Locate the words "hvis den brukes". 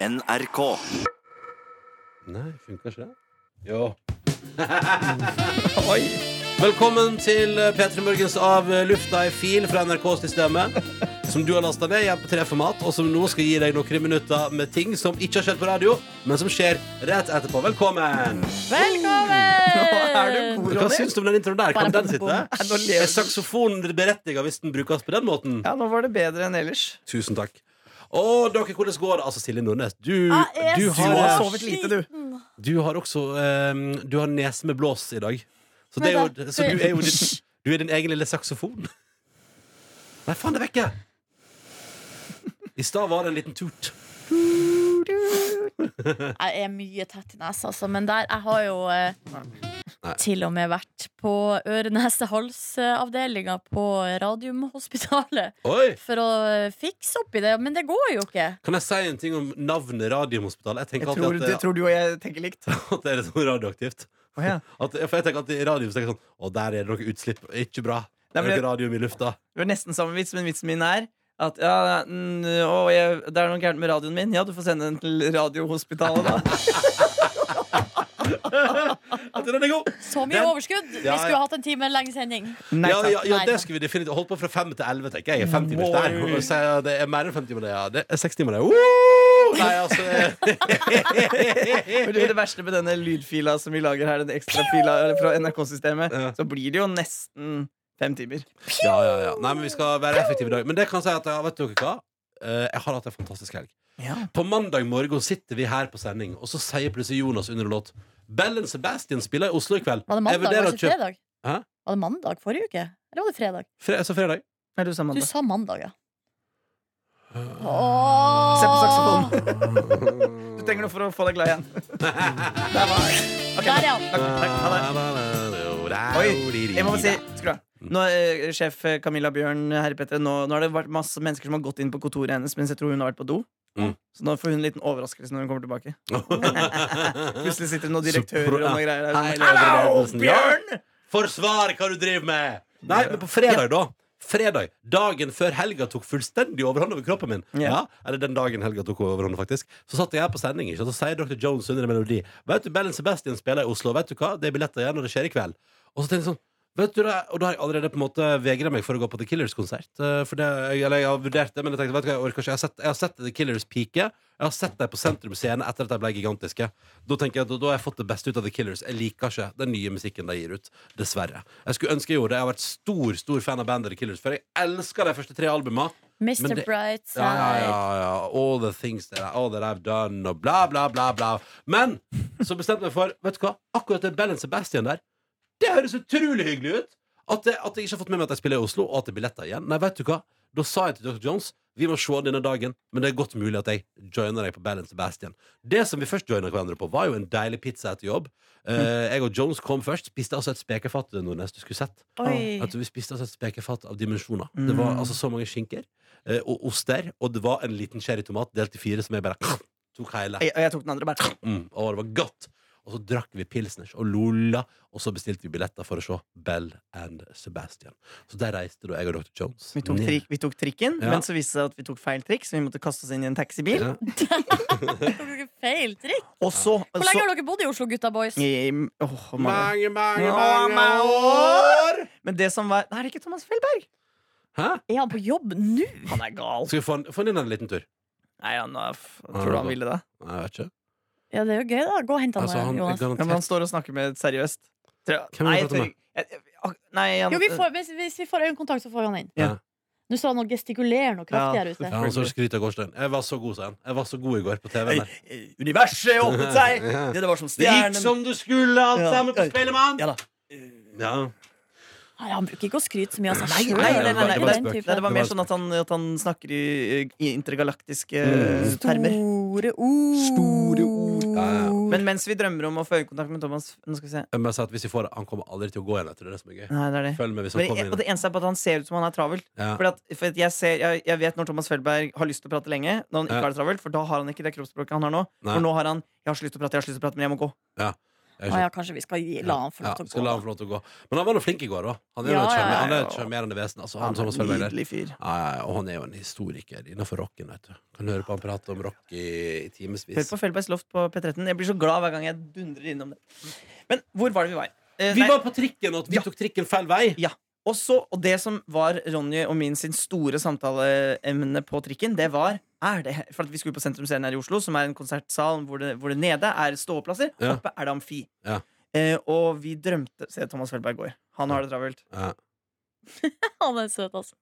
24.44-25.04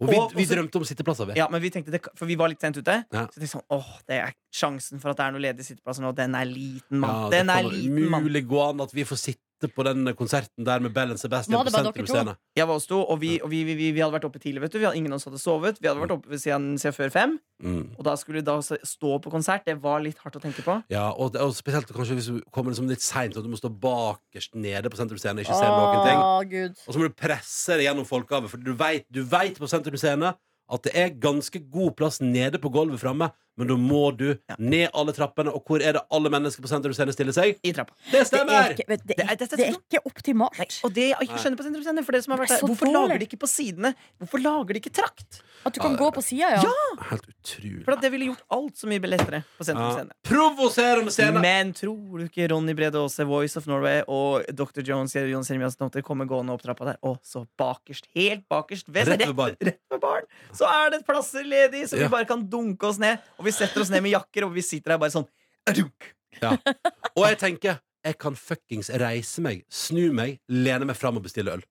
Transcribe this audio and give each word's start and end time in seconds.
Og 0.00 0.08
vi, 0.10 0.16
Og- 0.16 0.32
vi 0.34 0.42
og 0.42 0.48
drømte 0.50 0.76
om 0.80 0.84
sitteplasser, 0.84 1.26
vi. 1.28 1.32
ja, 1.38 1.46
men 1.52 1.60
vi 1.62 1.70
tenkte 1.70 1.92
det, 1.92 2.00
For 2.16 2.26
vi 2.26 2.34
var 2.40 2.48
litt 2.50 2.60
sent 2.62 2.76
ute. 2.80 3.04
Ja. 3.12 3.26
Så 3.30 3.38
tenkte 3.38 3.50
sånn, 3.52 3.66
åh, 3.70 3.90
det 4.08 4.16
er 4.22 4.32
sjansen 4.54 5.00
for 5.02 5.12
at 5.12 5.16
det 5.20 5.24
er 5.26 5.34
noen 5.34 5.44
ledige 5.44 5.66
sitteplasser 5.68 6.02
nå. 6.02 6.12
Den 6.16 6.34
er 6.34 6.44
liten, 6.48 6.98
mann. 7.02 7.26
Ja, 7.28 7.30
den 7.38 7.50
er 7.52 7.62
liten, 7.68 8.08
mann. 8.10 8.24
mulig 8.26 8.42
gå 8.48 8.60
an 8.70 8.80
at 8.80 8.94
vi 8.96 9.04
får 9.06 9.20
sitte 9.20 9.40
på 9.74 9.84
den 9.86 10.08
konserten 10.18 10.64
der 10.66 10.80
med 10.84 10.92
Bell 10.92 11.12
Sebastian 11.18 11.64
på 11.64 11.70
Sentrum? 11.72 12.06
Scene. 12.06 12.34
Jeg 12.56 12.66
var 12.68 12.74
oss 12.80 12.86
to, 12.86 12.98
og 13.00 13.20
vi, 13.22 13.40
og 13.40 13.48
vi, 13.52 13.62
vi, 13.64 13.74
vi, 13.78 13.90
vi 13.96 14.00
hadde 14.02 14.12
vært 14.16 14.26
oppe 14.28 14.40
tidlig. 14.42 14.60
vet 14.64 14.72
du 14.74 14.78
vi 14.78 14.84
hadde, 14.84 14.98
Ingen 14.98 15.12
av 15.14 15.20
oss 15.20 15.24
hadde 15.28 15.40
sovet. 15.40 15.78
Vi 15.80 15.88
hadde 15.88 16.02
vært 16.02 16.14
oppe 16.16 16.38
siden, 16.38 16.74
siden 16.80 16.96
før 16.96 17.12
fem. 17.14 17.36
Mm. 17.62 17.94
Og 17.96 18.04
da 18.04 18.14
skulle 18.20 18.42
vi 18.42 18.46
da 18.48 18.58
stå 18.60 19.18
på 19.24 19.30
konsert. 19.32 19.64
Det 19.64 19.76
var 19.80 20.00
litt 20.04 20.18
hardt 20.18 20.36
å 20.36 20.42
tenke 20.42 20.64
på. 20.66 20.76
Ja, 20.92 21.10
og, 21.12 21.32
det- 21.32 21.40
og 21.44 21.54
spesielt 21.56 21.86
kanskje 21.94 22.18
hvis 22.18 22.30
du 22.32 22.40
kommer 22.50 22.74
liksom 22.74 22.88
litt 22.90 23.04
seint, 23.04 23.36
og 23.36 23.44
du 23.46 23.48
må 23.52 23.56
stå 23.60 23.70
bakerst 23.70 24.54
nede 24.58 24.90
på 24.90 24.96
Sentrum 25.00 25.18
Scene 25.20 25.38
og 25.40 25.46
ikke 25.46 25.60
se 25.60 25.68
noen 25.70 26.02
ting. 26.08 26.50
Gud. 26.54 26.82
Og 26.86 26.94
så 26.94 26.98
må 27.00 27.08
du 27.08 27.14
presse 27.16 27.78
deg 27.78 27.86
gjennom 27.88 28.04
folkehavet, 28.08 28.50
for 28.50 28.58
du 28.58 28.74
veit 28.74 29.06
vet 29.14 29.56
på 29.60 29.68
Sentrum 29.70 29.96
Scene 29.96 30.34
at 30.64 30.82
det 30.86 30.94
er 30.96 31.10
ganske 31.20 31.60
god 31.68 31.92
plass 31.98 32.22
nede 32.24 32.56
på 32.58 32.70
gulvet 32.72 32.96
framme, 33.02 33.28
men 33.56 33.66
da 33.68 33.74
må 33.74 34.16
du 34.16 34.36
Ja. 34.48 34.56
ned 34.58 34.90
alle 34.94 35.12
trappene, 35.12 35.52
og 35.54 35.64
hvor 35.64 35.80
er 35.82 35.92
det 35.92 36.02
alle 36.10 36.28
mennesker 36.30 36.60
på 36.62 36.68
Sentrum 36.68 36.92
Scene 36.94 37.12
stiller 37.12 37.32
seg? 37.32 37.56
I 37.64 37.72
trappa. 37.72 37.92
Det 38.10 38.12
Det 38.12 38.20
er 38.20 38.24
stemmer! 38.24 38.70
ikke, 38.74 38.86
det, 38.88 39.00
Det 39.06 39.18
er- 39.18 39.56
det 39.56 39.74
ikke 39.78 40.00
optimalt. 40.06 40.58
Nei, 40.58 40.66
og 40.84 40.92
det 40.94 41.08
jeg 41.10 41.18
ikke 41.28 41.38
skjønner 41.38 41.56
på 41.56 41.62
Senter 41.64 41.82
Scene, 41.82 42.04
for 42.04 42.12
dere 42.12 42.22
som 42.22 42.30
har 42.32 42.38
vært 42.44 42.48
Det 42.48 42.56
er 42.56 42.66
der, 42.66 42.74
hvorfor 42.74 42.92
lager 42.92 43.18
de 43.18 43.26
ikke 43.26 43.38
på 43.38 43.48
sidene? 43.48 43.94
Hvorfor 44.20 44.42
lager 44.42 44.72
de 44.74 44.80
ikke 44.80 44.92
trakt? 44.92 45.40
At 45.66 45.72
du 45.72 45.80
kan 45.80 45.92
Ja, 45.92 45.96
gå 45.98 46.10
på 46.12 46.22
sida, 46.22 46.50
ja. 46.50 46.62
ja. 46.62 47.04
Helt 47.10 47.26
utrolig. 47.30 47.84
For 47.84 47.92
at 47.92 48.00
det 48.02 48.10
ville 48.12 48.26
gjort 48.26 48.42
alt 48.50 48.74
så 48.76 48.86
mye 48.86 49.00
lettere 49.00 49.44
på 49.58 49.64
Ja. 49.66 49.92
Scene. 49.96 50.10
Provoserende 50.24 51.10
scene! 51.10 51.40
Men 51.40 51.72
tror 51.72 52.18
du 52.18 52.24
ikke 52.26 52.48
Ronny 52.50 52.74
Brede 52.76 52.96
Aase, 53.00 53.24
Voice 53.24 53.56
of 53.56 53.66
Norway 53.70 54.02
og 54.08 54.44
Dr. 54.54 54.82
Jones 54.84 55.14
Jonas 55.14 55.48
Jeremias 55.48 55.76
Tomter 55.76 56.02
kommer 56.02 56.26
gående 56.28 56.52
opp 56.52 56.62
trappa 56.62 56.84
der? 56.90 56.96
Og 57.02 57.18
så 57.24 57.46
bakerst, 57.60 58.08
helt 58.14 58.44
bakerst, 58.50 58.88
ved, 58.92 59.06
Rett 59.08 59.24
ved 59.26 59.36
barn 59.36 59.56
rett 59.62 59.78
ved 59.90 60.00
baren, 60.02 60.26
så 60.52 60.66
er 60.68 60.90
det 60.90 61.04
plasser 61.06 61.44
ledig, 61.44 61.84
så 61.88 61.96
Ja. 61.96 62.04
vi 62.08 62.08
bare 62.08 62.24
kan 62.26 62.44
dunke 62.50 62.82
oss 62.84 62.98
ned. 62.98 63.18
Og 63.38 63.43
vi 63.46 63.54
setter 63.54 63.84
oss 63.84 63.92
ned 63.92 64.04
med 64.04 64.14
jakker, 64.14 64.46
og 64.48 64.54
vi 64.56 64.64
sitter 64.64 64.94
der 64.94 65.02
bare 65.02 65.14
sånn 65.14 65.28
ja. 66.42 66.56
Og 67.14 67.24
jeg 67.28 67.38
tenker 67.40 67.78
jeg 68.04 68.18
kan 68.20 68.34
fuckings 68.36 68.90
reise 69.00 69.40
meg, 69.40 69.62
snu 69.72 70.10
meg, 70.12 70.36
lene 70.52 70.84
meg 70.84 70.98
fram 70.98 71.16
og 71.16 71.24
bestille 71.24 71.54
øl. 71.56 71.62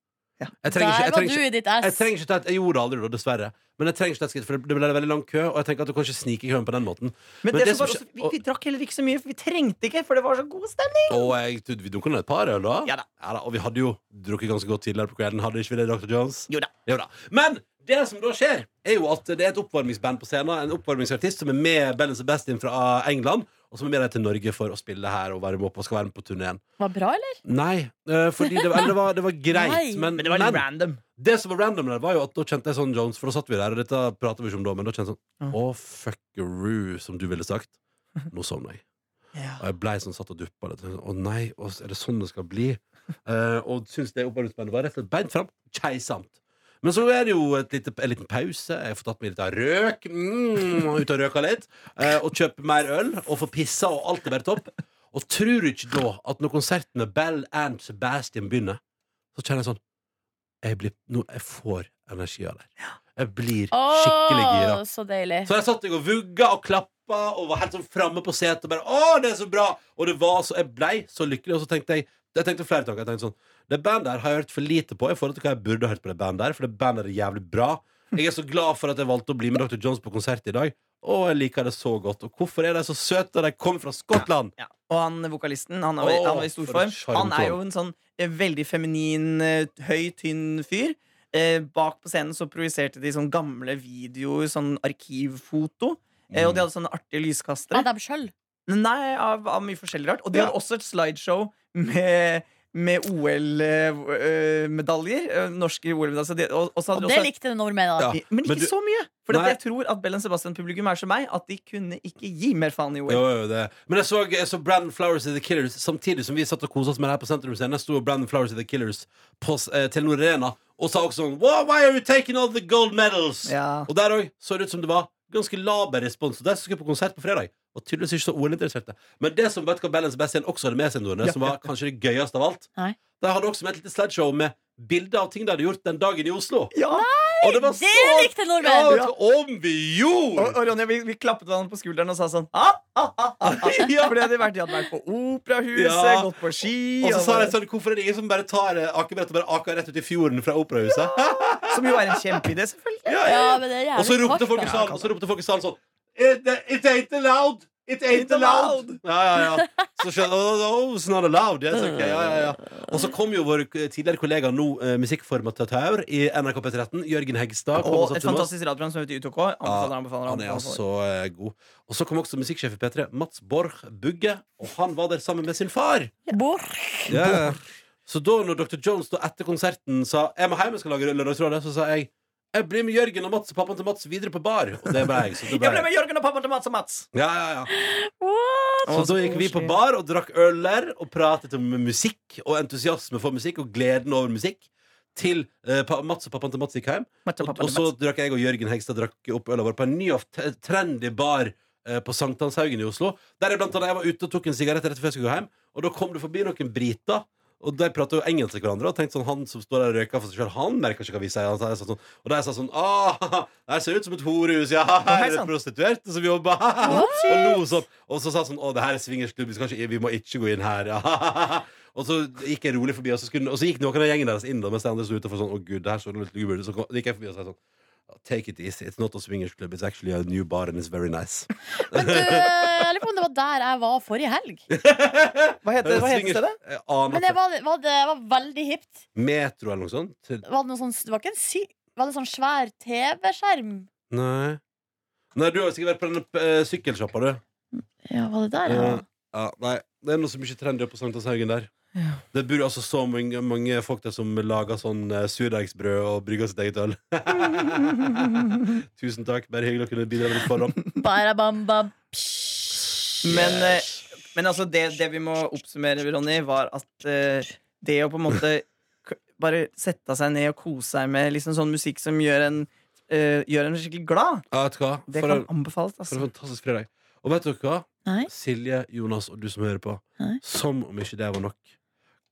Ja. 0.42 0.48
Jeg 0.66 0.74
trenger 0.74 0.90
ikke, 0.90 1.04
jeg 1.04 1.12
var 1.12 1.20
trenger 1.20 1.30
ikke 1.30 1.74
jeg 1.86 1.94
trenger 1.96 2.18
ikke 2.18 2.30
ta 2.32 2.38
et, 2.42 2.48
jeg 2.50 2.58
gjorde 2.58 2.74
det 2.74 2.82
aldri, 2.84 2.98
da, 3.04 3.10
dessverre. 3.14 3.50
Men 3.80 3.90
jeg 3.90 3.98
trenger 3.98 4.16
ikke 4.16 4.22
ta 4.24 4.28
et 4.28 4.34
skritt, 4.34 4.48
for 4.48 4.58
det 4.58 4.78
ble 4.78 4.90
veldig 4.98 5.10
lang 5.10 5.22
kø. 5.30 5.44
Og 5.46 5.60
jeg 5.62 5.68
tenker 5.70 5.86
at 5.86 5.90
du 5.90 5.94
kan 5.96 6.06
ikke 6.08 6.16
snike 6.18 6.48
i 6.48 6.52
køen 6.52 6.66
på 6.66 6.74
den 6.76 6.86
måten. 6.86 7.14
Men, 7.44 7.54
Men 7.54 7.60
det 7.60 7.68
det 7.70 7.76
som 7.78 7.86
var 7.86 7.94
som 7.94 8.02
også, 8.04 8.18
vi, 8.18 8.32
vi 8.34 8.42
drakk 8.48 8.68
heller 8.68 8.84
ikke 8.86 8.98
så 8.98 9.06
mye, 9.06 9.22
for 9.22 9.32
vi 9.32 9.38
trengte 9.40 9.90
ikke, 9.90 10.04
for 10.08 10.20
det 10.20 10.24
var 10.26 10.38
så 10.42 10.46
god 10.50 10.68
stemning. 10.74 11.08
Og 11.18 11.32
jeg, 11.38 11.62
du, 11.70 11.86
vi 11.86 11.94
dunka 11.94 12.14
ned 12.14 12.26
et 12.26 12.30
par 12.30 12.52
øl, 12.54 12.66
da. 12.66 12.80
Ja 12.90 13.00
da. 13.02 13.06
Og 13.44 13.54
vi 13.56 13.62
hadde 13.64 13.82
jo 13.82 13.94
drukket 14.30 14.52
ganske 14.52 14.70
godt 14.74 14.86
tidligere 14.90 15.14
på 15.14 15.20
kvelden. 15.22 15.42
Hadde 15.46 15.64
ikke 15.64 15.76
vi 15.76 15.82
det, 15.84 15.88
Dr. 15.90 16.10
Jones? 16.18 16.44
Jo 16.54 16.62
da. 16.66 16.70
Jo 16.90 17.00
da. 17.02 17.08
Men 17.34 17.62
det 17.88 18.00
som 18.10 18.22
da 18.24 18.32
skjer, 18.36 18.64
er 18.86 18.96
jo 18.96 19.10
at 19.12 19.28
det 19.34 19.44
er 19.44 19.52
et 19.52 19.60
oppvarmingsband 19.60 20.22
på 20.22 20.28
scenen. 20.30 20.54
En 20.66 20.76
oppvarmingsartist 20.78 21.44
som 21.44 21.52
er 21.52 21.58
med 21.58 21.98
Bell 22.00 22.14
Sebastian 22.16 22.62
fra 22.62 23.04
England, 23.10 23.46
og 23.74 23.80
som 23.80 23.88
er 23.90 23.96
med 23.96 24.04
deg 24.06 24.14
til 24.14 24.24
Norge 24.24 24.54
for 24.54 24.72
å 24.74 24.78
spille 24.78 25.10
her 25.10 25.34
og 25.34 25.42
varme 25.44 25.66
opp 25.68 25.80
og 25.82 25.88
skal 25.88 25.98
være 26.00 26.10
med 26.12 26.16
på 26.16 26.26
turneen. 26.28 26.60
Var 26.80 26.94
bra, 26.94 27.10
eller? 27.18 27.40
Nei, 27.58 27.76
eh, 28.08 28.30
fordi 28.36 28.60
det, 28.60 28.68
eller 28.70 28.92
det, 28.92 28.98
var, 29.00 29.18
det 29.18 29.26
var 29.26 29.36
greit, 29.50 29.74
Nei. 29.74 29.96
men, 29.98 30.20
Men 30.20 30.28
det 30.28 30.34
var 30.34 30.44
litt 30.44 30.54
men 30.54 30.62
random. 30.62 30.96
det 31.30 31.38
som 31.42 31.54
var 31.56 31.64
random 31.66 31.90
der, 31.92 32.04
var 32.04 32.18
jo 32.18 32.24
at 32.28 32.36
da 32.38 32.46
kjente 32.54 32.70
jeg 32.72 32.80
sånn 32.80 32.94
Jones, 32.96 33.20
for 33.20 33.32
da 33.32 33.36
satt 33.40 33.50
vi 33.50 33.58
der, 33.58 33.74
og 33.74 33.82
dette 33.82 34.02
prater 34.22 34.46
vi 34.46 34.52
ikke 34.52 34.62
om 34.62 34.68
da, 34.68 34.76
men 34.78 34.88
da 34.88 34.94
kjente 34.94 35.16
jeg 35.16 35.18
sånn 35.18 35.50
Å, 35.50 35.64
oh, 35.66 35.74
fuckaroo, 35.80 37.00
som 37.02 37.18
du 37.18 37.26
ville 37.32 37.48
sagt. 37.48 37.72
Nå 38.32 38.46
sovner 38.48 38.78
jeg. 38.78 38.84
Ja. 39.34 39.56
Og 39.64 39.64
jeg 39.66 39.78
blei 39.82 39.96
sånn 39.98 40.14
satt 40.14 40.30
og 40.30 40.38
duppa 40.38 40.70
litt. 40.70 40.84
Å 40.86 41.14
nei, 41.18 41.48
er 41.58 41.90
det 41.90 41.96
sånn 41.98 42.20
det 42.22 42.28
skal 42.30 42.46
bli? 42.46 42.68
Uh, 43.26 43.66
og 43.66 43.88
syns 43.90 44.14
det 44.14 44.28
oppvarmingsbandet 44.28 44.76
var 44.76 44.86
rett 44.86 44.94
og 44.94 45.00
slett 45.02 45.10
beint 45.10 45.34
fram. 45.34 45.48
Keisamt. 45.74 46.30
Men 46.84 46.94
så 46.96 47.06
er 47.14 47.24
det 47.30 47.32
jo 47.34 47.44
et 47.56 47.72
lite, 47.72 47.94
en 48.04 48.12
liten 48.12 48.28
pause. 48.28 48.76
Jeg 48.76 48.98
får 49.00 49.08
tatt 49.08 49.22
meg 49.24 49.32
litt 49.34 49.44
av 49.44 49.54
røk. 49.56 50.08
Mm, 50.12 50.90
ut 51.00 51.14
og 51.16 51.22
røka 51.22 51.44
litt. 51.46 51.68
eh, 51.98 52.18
og 52.20 52.34
kjøpe 52.36 52.66
mer 52.68 52.90
øl. 53.00 53.14
Og 53.24 53.38
få 53.40 53.48
pissa, 53.54 53.88
og 53.88 54.10
alt 54.12 54.28
er 54.28 54.36
bare 54.36 54.44
topp. 54.48 54.68
Og 55.14 55.28
tror 55.30 55.62
du 55.64 55.70
ikke 55.70 55.92
da 55.94 56.16
at 56.28 56.40
når 56.42 56.52
konserten 56.52 57.00
med 57.04 57.14
Bell 57.16 57.44
and 57.54 57.80
Sebastian 57.86 58.50
begynner, 58.52 58.80
så 59.38 59.46
kjenner 59.46 59.62
jeg 59.64 59.70
sånn 59.72 59.82
Jeg, 60.64 60.78
blir, 60.80 60.92
nå, 61.12 61.24
jeg 61.32 61.42
får 61.44 61.88
energi 62.14 62.46
av 62.48 62.56
det. 62.60 62.68
Jeg 63.20 63.30
blir 63.36 63.68
skikkelig 63.70 64.46
gira. 64.48 64.78
Så 64.90 65.04
deilig. 65.08 65.42
Så 65.50 65.58
jeg 65.60 65.66
satt 65.68 65.88
og 65.90 66.04
vugga 66.08 66.48
og 66.56 66.64
klappa 66.66 67.20
og 67.38 67.50
var 67.52 67.60
helt 67.64 67.76
sånn 67.76 67.84
framme 67.94 68.24
på 68.26 68.34
setet 68.36 68.64
og 68.66 68.72
bare 68.72 68.86
Å, 68.88 69.20
det 69.22 69.34
er 69.34 69.40
så 69.42 69.48
bra! 69.52 69.66
Og 70.00 70.08
det 70.08 70.16
var 70.22 70.40
så 70.48 70.56
Jeg 70.58 70.70
blei 70.74 70.94
så 71.12 71.28
lykkelig, 71.28 71.58
og 71.58 71.62
så 71.66 71.70
tenkte 71.74 71.98
jeg 72.00 72.08
Jeg 72.36 72.48
tenkte 72.48 72.66
flere 72.66 72.88
tanker. 72.88 73.04
Jeg 73.04 73.12
tenkte 73.12 73.28
sånn 73.28 73.36
Det 73.72 73.80
bandet 73.84 74.06
der 74.10 74.20
har 74.24 74.30
jeg 74.34 74.44
hørt 74.44 74.52
for 74.52 74.62
lite 74.66 74.96
på 75.00 75.10
i 75.12 75.16
forhold 75.16 75.38
til 75.38 75.46
hva 75.46 75.54
jeg 75.56 75.64
burde 75.64 75.90
hørt 75.90 76.02
på 76.04 76.12
det 76.12 76.18
bandet 76.20 76.44
der, 76.46 76.54
for 76.58 76.68
det 76.68 76.78
bandet 76.78 77.06
er 77.08 77.16
jævlig 77.16 77.44
bra. 77.52 77.70
Jeg 78.14 78.28
er 78.30 78.36
så 78.36 78.44
glad 78.46 78.78
for 78.78 78.92
at 78.94 79.00
jeg 79.02 79.10
valgte 79.10 79.34
å 79.34 79.38
bli 79.40 79.50
med 79.54 79.64
Dr. 79.64 79.80
Jones 79.82 80.02
på 80.04 80.12
konsert 80.14 80.46
i 80.48 80.54
dag. 80.54 80.74
Og 81.04 81.26
jeg 81.32 81.40
liker 81.40 81.66
det 81.68 81.74
så 81.76 81.96
godt. 82.00 82.24
Og 82.28 82.38
hvorfor 82.38 82.68
er 82.68 82.76
de 82.78 82.84
så 82.86 82.94
søte? 82.96 83.42
De 83.44 83.52
kommer 83.52 83.82
fra 83.84 83.92
Skottland! 83.96 84.54
Ja. 84.60 84.70
Og 84.94 85.00
han 85.00 85.26
vokalisten, 85.32 85.82
han, 85.84 85.98
er, 86.00 86.12
oh, 86.12 86.28
han 86.28 86.38
var 86.38 86.46
i 86.46 86.52
stor 86.54 86.68
for 86.70 86.78
form. 86.78 87.18
Han 87.18 87.34
er 87.34 87.48
jo 87.50 87.58
en 87.64 87.74
sånn 87.74 87.90
eh, 88.22 88.30
veldig 88.30 88.66
feminin, 88.70 89.26
eh, 89.42 89.66
høy, 89.88 90.12
tynn 90.20 90.62
fyr. 90.68 90.94
Eh, 91.34 91.64
bak 91.74 91.98
på 92.04 92.12
scenen 92.12 92.36
så 92.38 92.46
projiserte 92.52 93.02
de 93.02 93.12
sånn 93.16 93.32
gamle 93.34 93.74
videoer, 93.82 94.46
sånn 94.54 94.76
arkivfoto. 94.86 95.96
Eh, 96.30 96.46
og 96.46 96.54
de 96.54 96.62
hadde 96.64 96.76
sånne 96.76 96.94
artige 96.94 97.34
Av 97.74 97.84
dem 97.90 98.02
sjøl. 98.02 98.28
Nei, 98.70 99.16
av, 99.20 99.48
av 99.50 99.64
mye 99.66 99.76
forskjellig 99.80 100.08
rart. 100.08 100.22
Og 100.24 100.32
de 100.32 100.40
Ja. 100.40 100.46
hadde 100.46 100.56
også 100.62 100.76
et 100.78 100.86
slideshow 100.86 101.50
med, 101.74 102.44
med 102.74 103.06
OL-medaljer. 104.04 105.28
eh, 105.46 105.50
norske 105.50 105.94
OL-medaljer. 105.94 106.52
Og, 106.52 106.72
og 106.76 106.84
Og 106.98 107.02
det 107.02 107.10
også 107.12 107.24
likte 107.24 107.50
den 107.50 107.58
da. 107.58 107.64
Ja. 108.02 108.12
men 108.30 108.40
ikke 108.44 108.48
Men 108.50 108.58
du- 108.60 108.66
så 108.66 108.80
mye. 108.82 109.04
For 109.26 109.34
jeg 109.40 109.60
tror 109.60 109.86
at 109.90 110.02
Bellen 110.02 110.20
Sebastian-publikum 110.20 110.88
er 110.92 110.96
som 110.96 111.08
meg, 111.10 111.28
at 111.34 111.48
de 111.48 111.58
kunne 111.58 112.00
ikke 112.04 112.28
gi 112.28 112.54
mer 112.54 112.70
faen 112.72 112.98
i 112.98 113.00
OL. 113.02 113.12
Jo, 113.14 113.22
jo, 113.30 113.48
det. 113.48 113.70
Men 113.88 113.98
jeg 113.98 114.06
så, 114.06 114.26
jeg 114.30 114.48
så 114.48 114.58
Brandon 114.64 114.92
Flowers 114.92 115.26
i 115.26 115.32
The 115.32 115.40
Killers 115.40 115.74
samtidig 115.80 116.26
som 116.26 116.36
vi 116.36 116.44
satt 116.46 116.64
og 116.64 116.70
kosa 116.70 116.90
oss 116.92 117.00
med 117.00 117.08
det 117.08 117.14
her 117.14 117.18
på 117.24 117.28
Sentrum 117.28 117.56
Scene. 117.56 117.80
sto 117.80 118.02
Brandon 118.02 118.28
Flowers 118.28 118.52
i 118.52 118.56
The 118.56 118.66
Killers 118.66 119.06
på 119.40 119.54
eh, 119.74 119.88
Telenor 119.88 120.20
Arena 120.20 120.54
og 120.78 120.90
sa 120.90 121.00
også 121.00 121.14
sånn 121.24 121.40
"Why- 121.40 121.64
Why 121.66 121.84
are 121.86 121.94
you 121.94 122.02
taking 122.02 122.36
all 122.36 122.50
the 122.52 122.60
gold 122.62 122.94
medals? 122.94 123.50
Ja. 123.50 123.86
Og 123.88 123.96
der 123.96 124.10
òg 124.10 124.32
så 124.42 124.58
det 124.58 124.64
ut 124.68 124.72
som 124.72 124.82
det 124.82 124.90
var 124.90 125.08
ganske 125.32 125.58
laber 125.58 126.02
respons. 126.02 126.40
Og 126.42 126.44
der 126.46 126.56
skulle 126.56 126.76
jeg 126.78 126.86
på 126.86 126.92
konsert 126.92 127.16
på 127.16 127.22
fredag, 127.22 127.50
var 127.76 127.82
tydeligvis 127.86 128.14
ikke 128.20 128.28
så 128.30 128.36
OL-interesserte. 128.38 128.96
Men 129.20 129.36
det 129.36 129.52
som 129.52 129.66
vet 129.66 129.80
hva 129.82 129.92
Balance 129.92 130.14
and 130.14 130.18
Sebastian 130.20 130.44
også 130.46 130.70
hadde 130.70 130.78
med 130.78 130.92
seg, 130.94 131.02
Nordnes, 131.02 131.28
Ja. 131.28 131.34
som 131.34 131.42
var 131.42 131.58
kanskje 131.64 131.90
det 131.92 132.00
gøyeste 132.02 132.36
av 132.36 132.44
alt, 132.52 132.68
Nei. 132.78 132.96
de 133.22 133.28
hadde 133.34 133.48
også 133.50 133.64
med 133.64 133.76
et 133.76 133.84
lite 133.84 133.94
slideshow 133.94 134.32
med 134.34 134.54
bilder 134.78 135.20
av 135.22 135.30
ting 135.32 135.46
de 135.46 135.52
hadde 135.54 135.64
gjort 135.64 135.84
den 135.86 135.98
dagen 136.02 136.26
i 136.28 136.32
Oslo. 136.34 136.68
Ja. 136.78 136.90
Og 137.46 137.52
det 137.54 137.62
var 137.62 137.74
Det 137.76 137.84
så 137.84 138.22
likte 138.24 138.46
nordmenn! 138.48 138.98
Ja, 138.98 139.08
om 139.10 139.60
vi 139.60 139.98
gjorde! 140.00 140.56
og 140.56 140.68
Ronja, 140.68 140.86
vi, 140.88 141.00
vi 141.04 141.14
klappet 141.20 141.46
hverandre 141.48 141.70
på 141.70 141.76
skulderen 141.78 142.10
og 142.10 142.16
sa 142.16 142.30
sånn 142.32 142.48
ah, 142.56 142.78
ah, 142.96 143.10
ah, 143.20 143.34
ah, 143.42 143.52
ah. 143.52 143.68
Ja. 143.92 144.08
Fordi 144.08 144.24
de 144.32 144.38
vært, 144.40 144.54
de 144.56 144.62
hadde 144.64 144.72
vært 144.72 144.90
på 144.94 145.02
Operahuset, 145.04 145.92
Ja. 145.92 146.22
gått 146.24 146.40
på 146.40 146.52
ski 146.56 147.04
Og 147.04 147.12
så 147.12 147.18
og 147.20 147.26
sa 147.26 147.40
jeg 147.44 147.52
sånn, 147.52 147.68
hvorfor 147.68 147.92
er 147.92 147.96
det 148.00 148.06
ingen 148.06 148.16
som 148.22 148.28
bare 148.32 148.48
tar 148.48 148.80
eh, 148.80 148.88
akebrett 148.96 149.28
og 149.34 149.34
bare 149.42 149.60
aker 149.60 149.76
rett 149.76 149.90
ut 149.92 150.00
i 150.00 150.06
fjorden 150.06 150.42
fra 150.46 150.56
operahuset? 150.56 151.20
Som 151.76 151.86
jo 151.90 151.98
er 152.00 152.14
en 152.14 152.20
kjempeidé, 152.24 152.64
selvfølgelig. 152.72 153.04
Ja, 153.12 153.28
Ja, 153.34 153.98
Og 154.00 154.06
så 154.08 154.14
og 154.16 155.00
så 155.04 155.10
ropte 155.12 155.28
folk 155.28 155.40
i 155.40 155.44
salen 155.44 155.62
sånn 155.68 155.76
It, 156.16 156.48
it 156.70 156.86
ain't 156.86 157.14
allowed! 157.14 157.64
It 157.86 158.04
ain't 158.04 158.32
allowed! 158.32 158.92
Ja, 159.04 159.18
ja, 159.28 159.40
ja. 159.44 159.88
Så 160.04 160.12
skjønner 160.16 160.36
oh, 160.38 160.62
oh, 160.70 160.94
it's 160.96 161.10
not 161.12 161.26
allowed. 161.28 161.66
Yes, 161.66 161.82
okay. 161.84 162.08
ja, 162.08 162.22
ja, 162.24 162.38
ja. 162.46 162.84
Og 162.94 163.02
så 163.04 163.10
kom 163.12 163.34
jo 163.36 163.44
vår 163.44 163.66
tidligere 163.74 164.22
kollega, 164.22 164.54
nå 164.56 164.68
eh, 164.80 164.96
musikkformatatør 165.04 166.06
i 166.08 166.22
NRK 166.32 166.62
P13, 166.64 167.04
Jørgen 167.12 167.40
Hegstad. 167.42 167.84
kom 167.84 167.98
Og 167.98 168.16
et 168.16 168.24
fantastisk 168.24 168.64
radioprogram 168.64 168.94
som 168.96 169.04
heter 169.04 169.20
UTK. 169.20 169.42
Anbefaler, 169.58 169.98
anbefaler, 170.00 170.32
Han 170.32 170.46
er 170.46 170.54
altså 170.56 170.88
eh, 171.10 171.28
god. 171.36 171.52
Og 171.92 172.00
så 172.00 172.08
kom 172.08 172.24
også 172.24 172.40
musikksjef 172.40 172.78
i 172.78 172.82
P3, 172.86 173.10
Mats 173.12 173.44
Borch 173.44 173.84
Bugge. 173.92 174.38
Og 174.64 174.72
han 174.78 174.96
var 174.96 175.12
der 175.12 175.24
sammen 175.24 175.44
med 175.46 175.60
sin 175.60 175.72
far. 175.74 176.08
Borch. 176.40 177.12
Ja. 177.12 177.52
Så 178.08 178.24
da 178.24 178.40
når 178.48 178.64
Dr. 178.64 178.80
Jones 178.80 179.12
da 179.12 179.20
etter 179.24 179.48
konserten 179.48 180.04
sa 180.08 180.30
Jeg 180.38 180.52
må 180.52 180.58
hjem, 180.60 180.76
jeg 180.76 180.84
skal 180.84 180.96
lage 180.96 181.14
Lørdagsrådet, 181.16 181.64
så 181.64 181.76
sa 181.76 181.92
jeg 181.92 182.10
jeg 182.54 182.66
blir 182.70 182.84
med 182.86 182.94
Jørgen 182.94 183.26
og 183.28 183.32
Mats 183.34 183.54
og 183.54 183.58
pappaen 183.58 183.78
til 183.80 183.88
Mats 183.88 184.06
videre 184.10 184.32
på 184.34 184.42
bar. 184.44 184.70
Og 184.78 184.92
det 184.94 185.04
ble 185.10 185.22
jeg. 185.26 185.38
Så 185.40 185.48
det 185.50 185.58
ble 185.58 185.68
Jeg 185.68 185.74
ble 185.74 185.82
med 185.88 185.96
Jørgen 185.96 186.20
og 186.20 186.26
pappaen 186.26 186.44
til 186.46 186.52
Mats 186.52 186.70
og 186.70 186.76
Mats. 186.76 187.00
Ja, 187.18 187.30
ja, 187.34 187.48
ja. 187.58 187.64
What? 188.22 188.92
Så 188.92 189.06
da 189.10 189.18
gikk 189.24 189.40
vi 189.40 189.48
på 189.54 189.64
bar 189.70 189.98
og 189.98 190.06
drakk 190.10 190.30
øler 190.38 190.92
og 190.98 191.10
pratet 191.14 191.56
om 191.58 191.66
musikk 191.82 192.40
og 192.46 192.60
entusiasme 192.60 193.22
for 193.24 193.34
musikk 193.36 193.64
og 193.64 193.74
gleden 193.74 194.14
over 194.14 194.30
musikk. 194.34 194.62
Til 195.18 195.44
uh, 195.70 195.84
Mats 196.06 196.30
og 196.30 196.34
pappaen 196.34 196.54
til 196.54 196.62
Mats 196.62 196.78
gikk 196.78 196.90
hjem. 196.94 197.10
Mats 197.26 197.42
Og, 197.44 197.50
og, 197.50 197.60
og 197.66 197.74
så 197.74 197.88
Mats. 197.90 198.00
drakk 198.02 198.22
jeg 198.24 198.34
og 198.34 198.42
Jørgen 198.42 198.72
Hegstad 198.72 198.98
drakk 198.98 199.34
opp 199.34 199.52
øla 199.54 199.66
vår 199.66 199.76
på 199.78 199.86
en 199.86 199.98
ny 199.98 200.10
og 200.16 200.26
trendy 200.66 201.12
bar 201.14 201.52
uh, 201.54 202.00
på 202.06 202.16
Sankthanshaugen 202.18 202.82
i 202.82 202.88
Oslo. 202.90 203.16
Der 203.42 203.54
jeg 203.54 203.62
blant 203.62 203.78
annet 203.78 203.92
jeg 203.92 204.00
var 204.00 204.10
ute 204.10 204.30
og 204.30 204.34
tok 204.38 204.50
en 204.50 204.58
sigarett 204.58 204.86
rett 204.90 205.02
før 205.02 205.10
jeg 205.10 205.18
skulle 205.18 205.30
gå 205.30 205.38
hjem. 205.42 205.50
Og 205.74 205.86
da 205.86 205.94
kom 205.94 206.14
det 206.14 206.22
forbi 206.22 206.46
noen 206.46 206.74
briter. 206.74 207.26
Og 207.64 207.76
de 207.80 207.88
prater 207.96 208.20
jo 208.20 208.24
engelsk 208.28 208.58
til 208.58 208.64
hverandre. 208.66 208.92
Og 208.92 208.98
tenkte 208.98 209.16
sånn, 209.18 209.26
Han 209.28 209.46
som 209.50 209.64
står 209.64 209.80
der 209.86 209.94
og 209.94 210.00
røyker 210.02 210.20
for 210.20 210.28
seg 210.30 210.42
selv, 210.42 210.54
han 210.58 210.80
merker 210.84 211.06
ikke 211.06 211.16
hva 211.16 211.22
vi 211.24 211.30
sier. 211.32 211.48
Han 211.48 211.62
sa 211.62 211.72
sånn, 211.80 211.96
og 212.00 212.34
de 212.34 212.40
sa 212.44 212.56
sånn 212.58 212.68
Åh, 212.70 213.22
det 213.24 213.76
her 213.76 213.86
ser 213.86 214.00
ut 214.00 214.10
som 214.10 214.18
et 214.18 214.26
horehus. 214.26 214.74
Ja, 214.76 214.84
her 215.08 215.28
er 215.30 215.38
det 215.38 215.46
prostituerte 215.48 216.16
som 216.18 216.28
jobber. 216.28 216.60
og 217.00 217.38
lo 217.48 217.64
sånn. 217.70 217.88
Og 218.12 218.20
så 218.24 218.34
sa 218.36 218.44
sånn 218.48 218.60
Å, 218.60 218.74
det 218.76 218.84
her 218.84 219.00
er 219.00 219.04
swingersklubb. 219.04 219.54
Vi, 219.56 219.88
vi 219.96 220.02
må 220.04 220.12
ikke 220.20 220.44
gå 220.44 220.52
inn 220.56 220.66
her. 220.66 220.92
Ja. 220.96 221.64
Og 221.94 222.08
så 222.10 222.24
gikk 222.42 222.64
jeg 222.66 222.74
rolig 222.74 222.96
forbi, 222.98 223.12
og 223.14 223.20
så, 223.22 223.28
skulle, 223.30 223.52
og 223.54 223.60
så 223.62 223.68
gikk 223.68 223.78
noen 223.84 224.02
av 224.02 224.08
gjengen 224.10 224.26
deres 224.26 224.48
inn, 224.50 224.64
da, 224.64 224.72
mens 224.74 224.82
de 224.82 224.90
andre 224.90 225.04
sto 225.06 225.14
utenfor 225.14 225.38
sånn 225.38 225.52
Å, 225.54 225.60
gud, 225.62 225.84
det 225.86 225.92
her 225.92 226.00
så 226.02 226.10
litt. 226.10 226.32
Så 226.66 226.74
kom- 226.74 226.88
gikk 226.90 227.06
jeg 227.12 227.18
forbi 227.20 227.30
og 227.30 227.36
sa 227.36 227.46
sånn 227.46 227.60
Take 228.24 228.50
it 228.52 228.60
easy. 228.60 228.86
It's 228.86 229.00
not 229.00 229.16
a 229.16 229.20
swingers 229.22 229.54
club. 229.56 229.74
It's 229.74 229.84
actually 229.84 230.12
a 230.14 230.24
new 230.24 230.46
bar 230.46 230.70
and 230.70 230.78
it's 230.78 230.88
very 230.92 231.10
nice. 231.10 231.46
Men 231.94 232.06
du, 232.06 232.14
jeg 232.14 232.96
lurer 232.96 233.02
på 233.04 233.10
om 233.12 233.16
det 233.20 233.24
var 233.26 233.34
der 233.40 233.66
jeg 233.66 233.80
var 233.84 234.00
forrige 234.06 234.32
helg. 234.34 234.64
Hva 234.70 235.76
heter, 235.78 236.00
hva 236.04 236.12
heter 236.12 236.30
stedet? 236.36 236.52
Jeg 236.74 236.82
aner 236.88 237.14
Men 237.16 237.22
det 237.26 237.32
ikke. 237.32 237.38
var, 237.40 237.56
var, 237.70 237.82
det 237.86 237.96
var 238.12 238.22
veldig 238.36 238.66
hipt. 238.72 239.06
Metro 239.30 239.72
eller 239.74 239.84
noe 239.86 239.94
sånt? 239.94 240.14
Til- 240.28 240.42
Var 240.44 240.60
det, 240.64 240.70
noe 240.74 240.82
sånn, 240.84 240.94
det 241.04 241.16
var 241.16 241.24
ikke 241.24 241.34
en 241.36 241.42
sy... 241.44 241.64
Var 241.94 242.10
det 242.10 242.16
sånn 242.16 242.26
svær 242.30 242.72
TV-skjerm? 242.82 243.74
Nei. 244.18 244.54
Nei, 245.38 245.50
du 245.54 245.60
har 245.62 245.68
jo 245.70 245.74
sikkert 245.76 245.92
vært 245.94 246.02
på 246.02 246.10
denne 246.10 246.24
uh, 246.42 246.64
sykkelsjappa, 246.66 247.22
du. 247.22 247.82
Ja, 248.10 248.28
var 248.34 248.48
det 248.48 248.52
der? 248.56 248.74
Ja. 248.74 248.84
Ja. 248.88 248.96
Ja, 249.34 249.44
nei, 249.66 249.76
det 250.06 250.14
er 250.14 250.20
noe 250.22 250.30
så 250.30 250.38
mye 250.42 250.58
trendy 250.58 250.86
på 250.90 250.98
Sankthanshaugen 251.00 251.50
der. 251.50 251.64
Ja. 251.94 252.16
Det 252.34 252.42
bor 252.50 252.64
altså 252.66 252.82
så 252.82 253.04
mange, 253.06 253.38
mange 253.46 253.76
folk 253.86 254.02
der 254.02 254.14
som 254.16 254.32
lager 254.42 254.80
sånn 254.82 255.04
uh, 255.14 255.28
surdeigsbrød 255.30 256.00
og 256.10 256.24
brygger 256.26 256.50
sitt 256.50 256.60
eget 256.64 256.80
øl. 256.82 256.96
Tusen 259.00 259.26
takk. 259.28 259.46
Bare 259.54 259.68
hyggelig 259.70 259.88
å 259.88 259.92
kunne 259.92 260.08
bidra 260.10 260.30
med 260.32 260.40
litt 260.40 260.50
forhånd. 260.50 260.74
Barabamba. 261.06 261.80
Men, 263.34 263.58
eh, 263.70 263.90
men 264.36 264.50
altså, 264.50 264.66
det, 264.70 264.88
det 265.00 265.10
vi 265.14 265.22
må 265.24 265.36
oppsummere, 265.54 266.04
Ronny, 266.12 266.40
var 266.48 266.72
at 266.76 267.08
eh, 267.08 267.46
det 267.86 268.00
å 268.06 268.10
på 268.12 268.20
en 268.20 268.26
måte 268.26 268.54
k- 269.08 269.20
bare 269.42 269.68
sette 269.80 270.18
seg 270.20 270.34
ned 270.36 270.50
og 270.52 270.58
kose 270.64 270.98
seg 270.98 271.12
med 271.14 271.30
liksom 271.36 271.56
sånn 271.58 271.72
musikk 271.72 272.02
som 272.04 272.18
gjør 272.20 272.48
en, 272.50 272.60
eh, 273.14 273.46
gjør 273.48 273.70
en 273.70 273.78
skikkelig 273.80 274.06
glad, 274.10 274.42
Ja, 274.52 274.66
vet 274.66 274.78
du 274.80 274.84
hva? 274.84 274.94
det 275.08 275.22
For, 275.24 275.30
kan 275.30 275.38
en, 275.38 275.48
anbefales. 275.56 275.96
for 275.96 276.04
en 276.04 276.08
Altså. 276.10 276.26
fantastisk 276.28 276.68
fredag. 276.68 276.90
Og 277.24 277.32
vet 277.32 277.46
dere 277.48 277.62
hva? 277.64 277.78
Nei. 278.10 278.26
Silje, 278.34 278.82
Jonas 278.92 279.30
og 279.32 279.40
du 279.40 279.48
som 279.48 279.64
hører 279.64 279.80
på. 279.80 279.94
Nei. 280.20 280.34
Som 280.44 280.82
om 280.90 280.98
ikke 281.00 281.16
det 281.22 281.30
var 281.32 281.40
nok. 281.46 281.56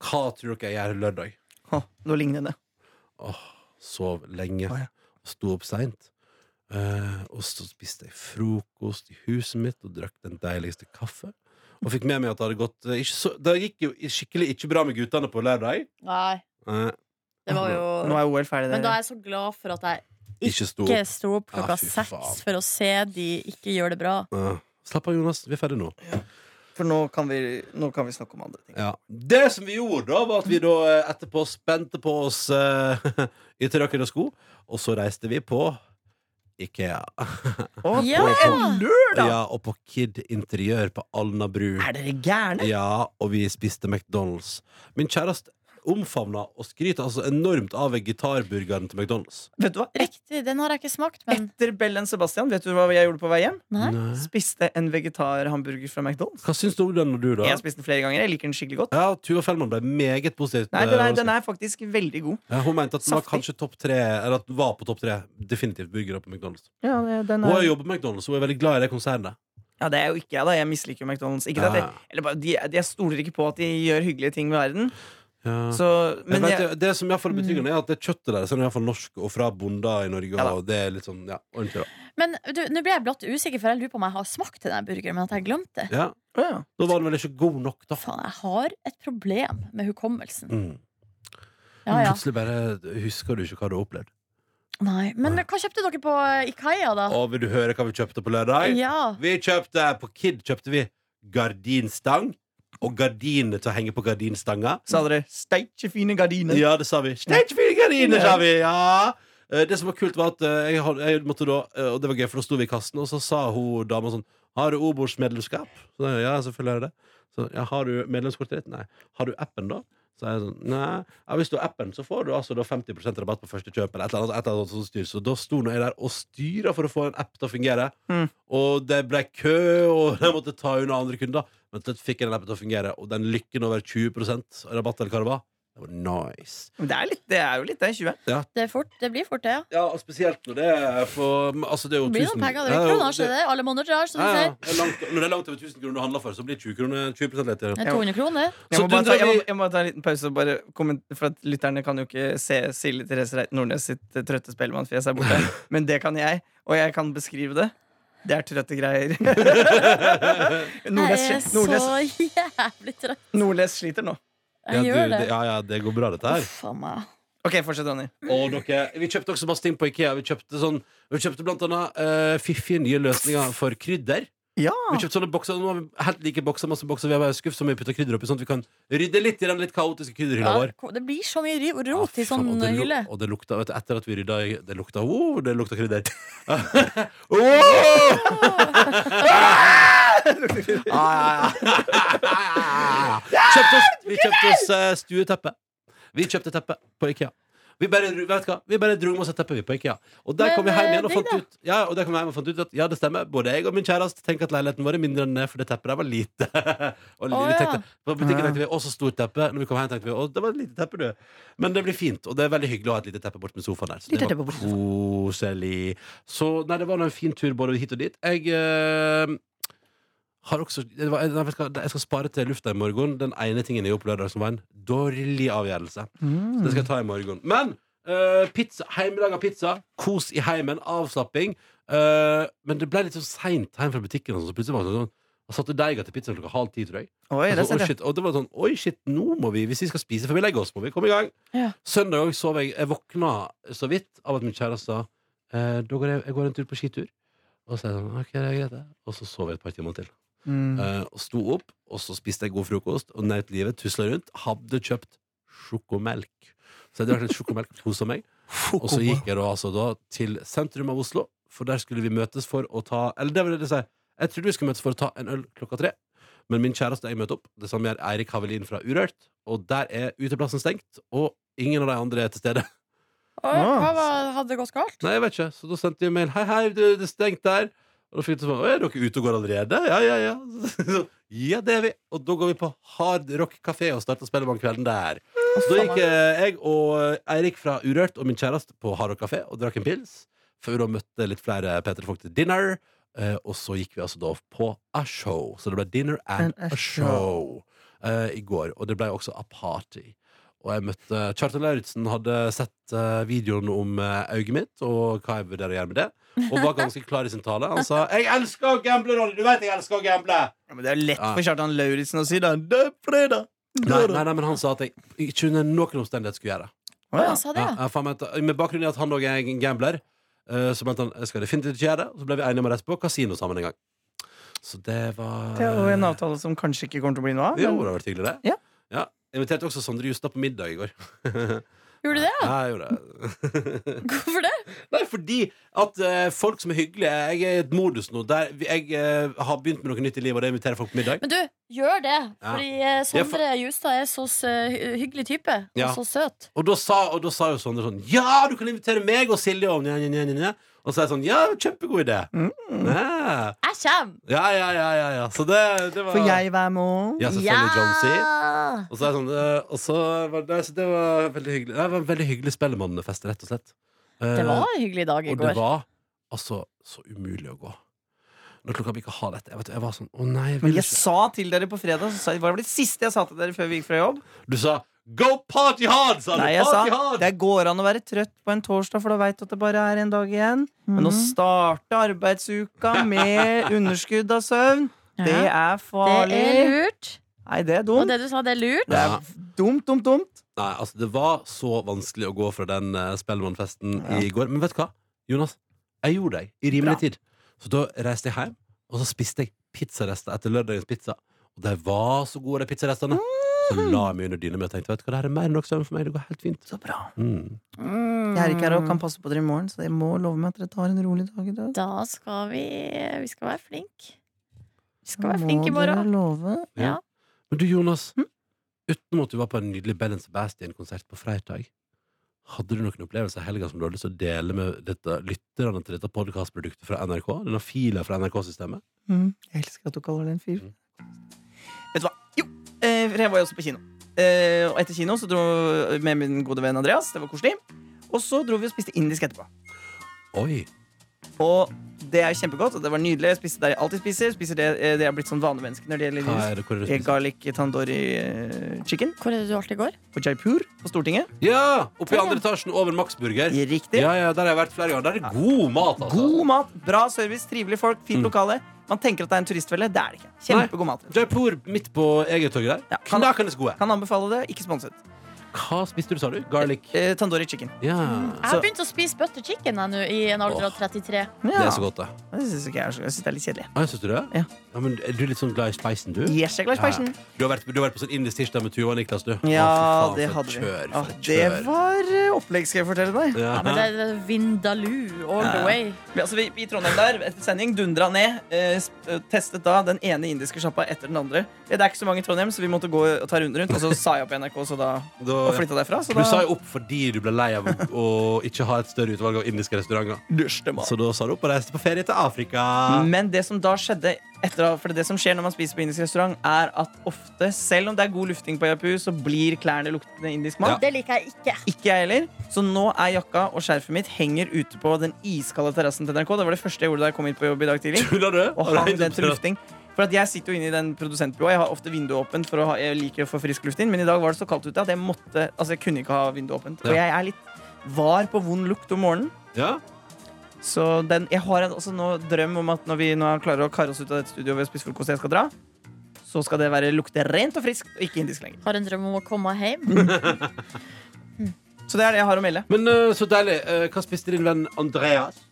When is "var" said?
17.58-17.72, 30.28-30.42, 63.16-63.22, 64.58-64.74, 86.88-87.02, 109.90-109.96, 110.16-110.32, 112.10-112.16, 135.32-135.42, 135.80-135.92, 205.98-206.06, 210.44-210.54, 214.38-214.58, 216.92-217.02, 221.12-221.22, 224.42-224.48, 234.78-234.84, 238.24-238.32, 273.96-274.28, 306.62-306.76, 325.16-325.56, 356.06-356.16, 360.32-360.48, 360.90-361.28, 361.94-362.00, 364.48-364.66, 365.62-365.86, 369.82-369.90, 372.52-372.60, 391.12-391.42, 401.84-402.24, 419.38-419.48, 433.34-433.38, 437.22-437.28, 442.92-443.00, 481.66-482.12, 516.48-516.56, 524.22-524.32, 527.92-528.28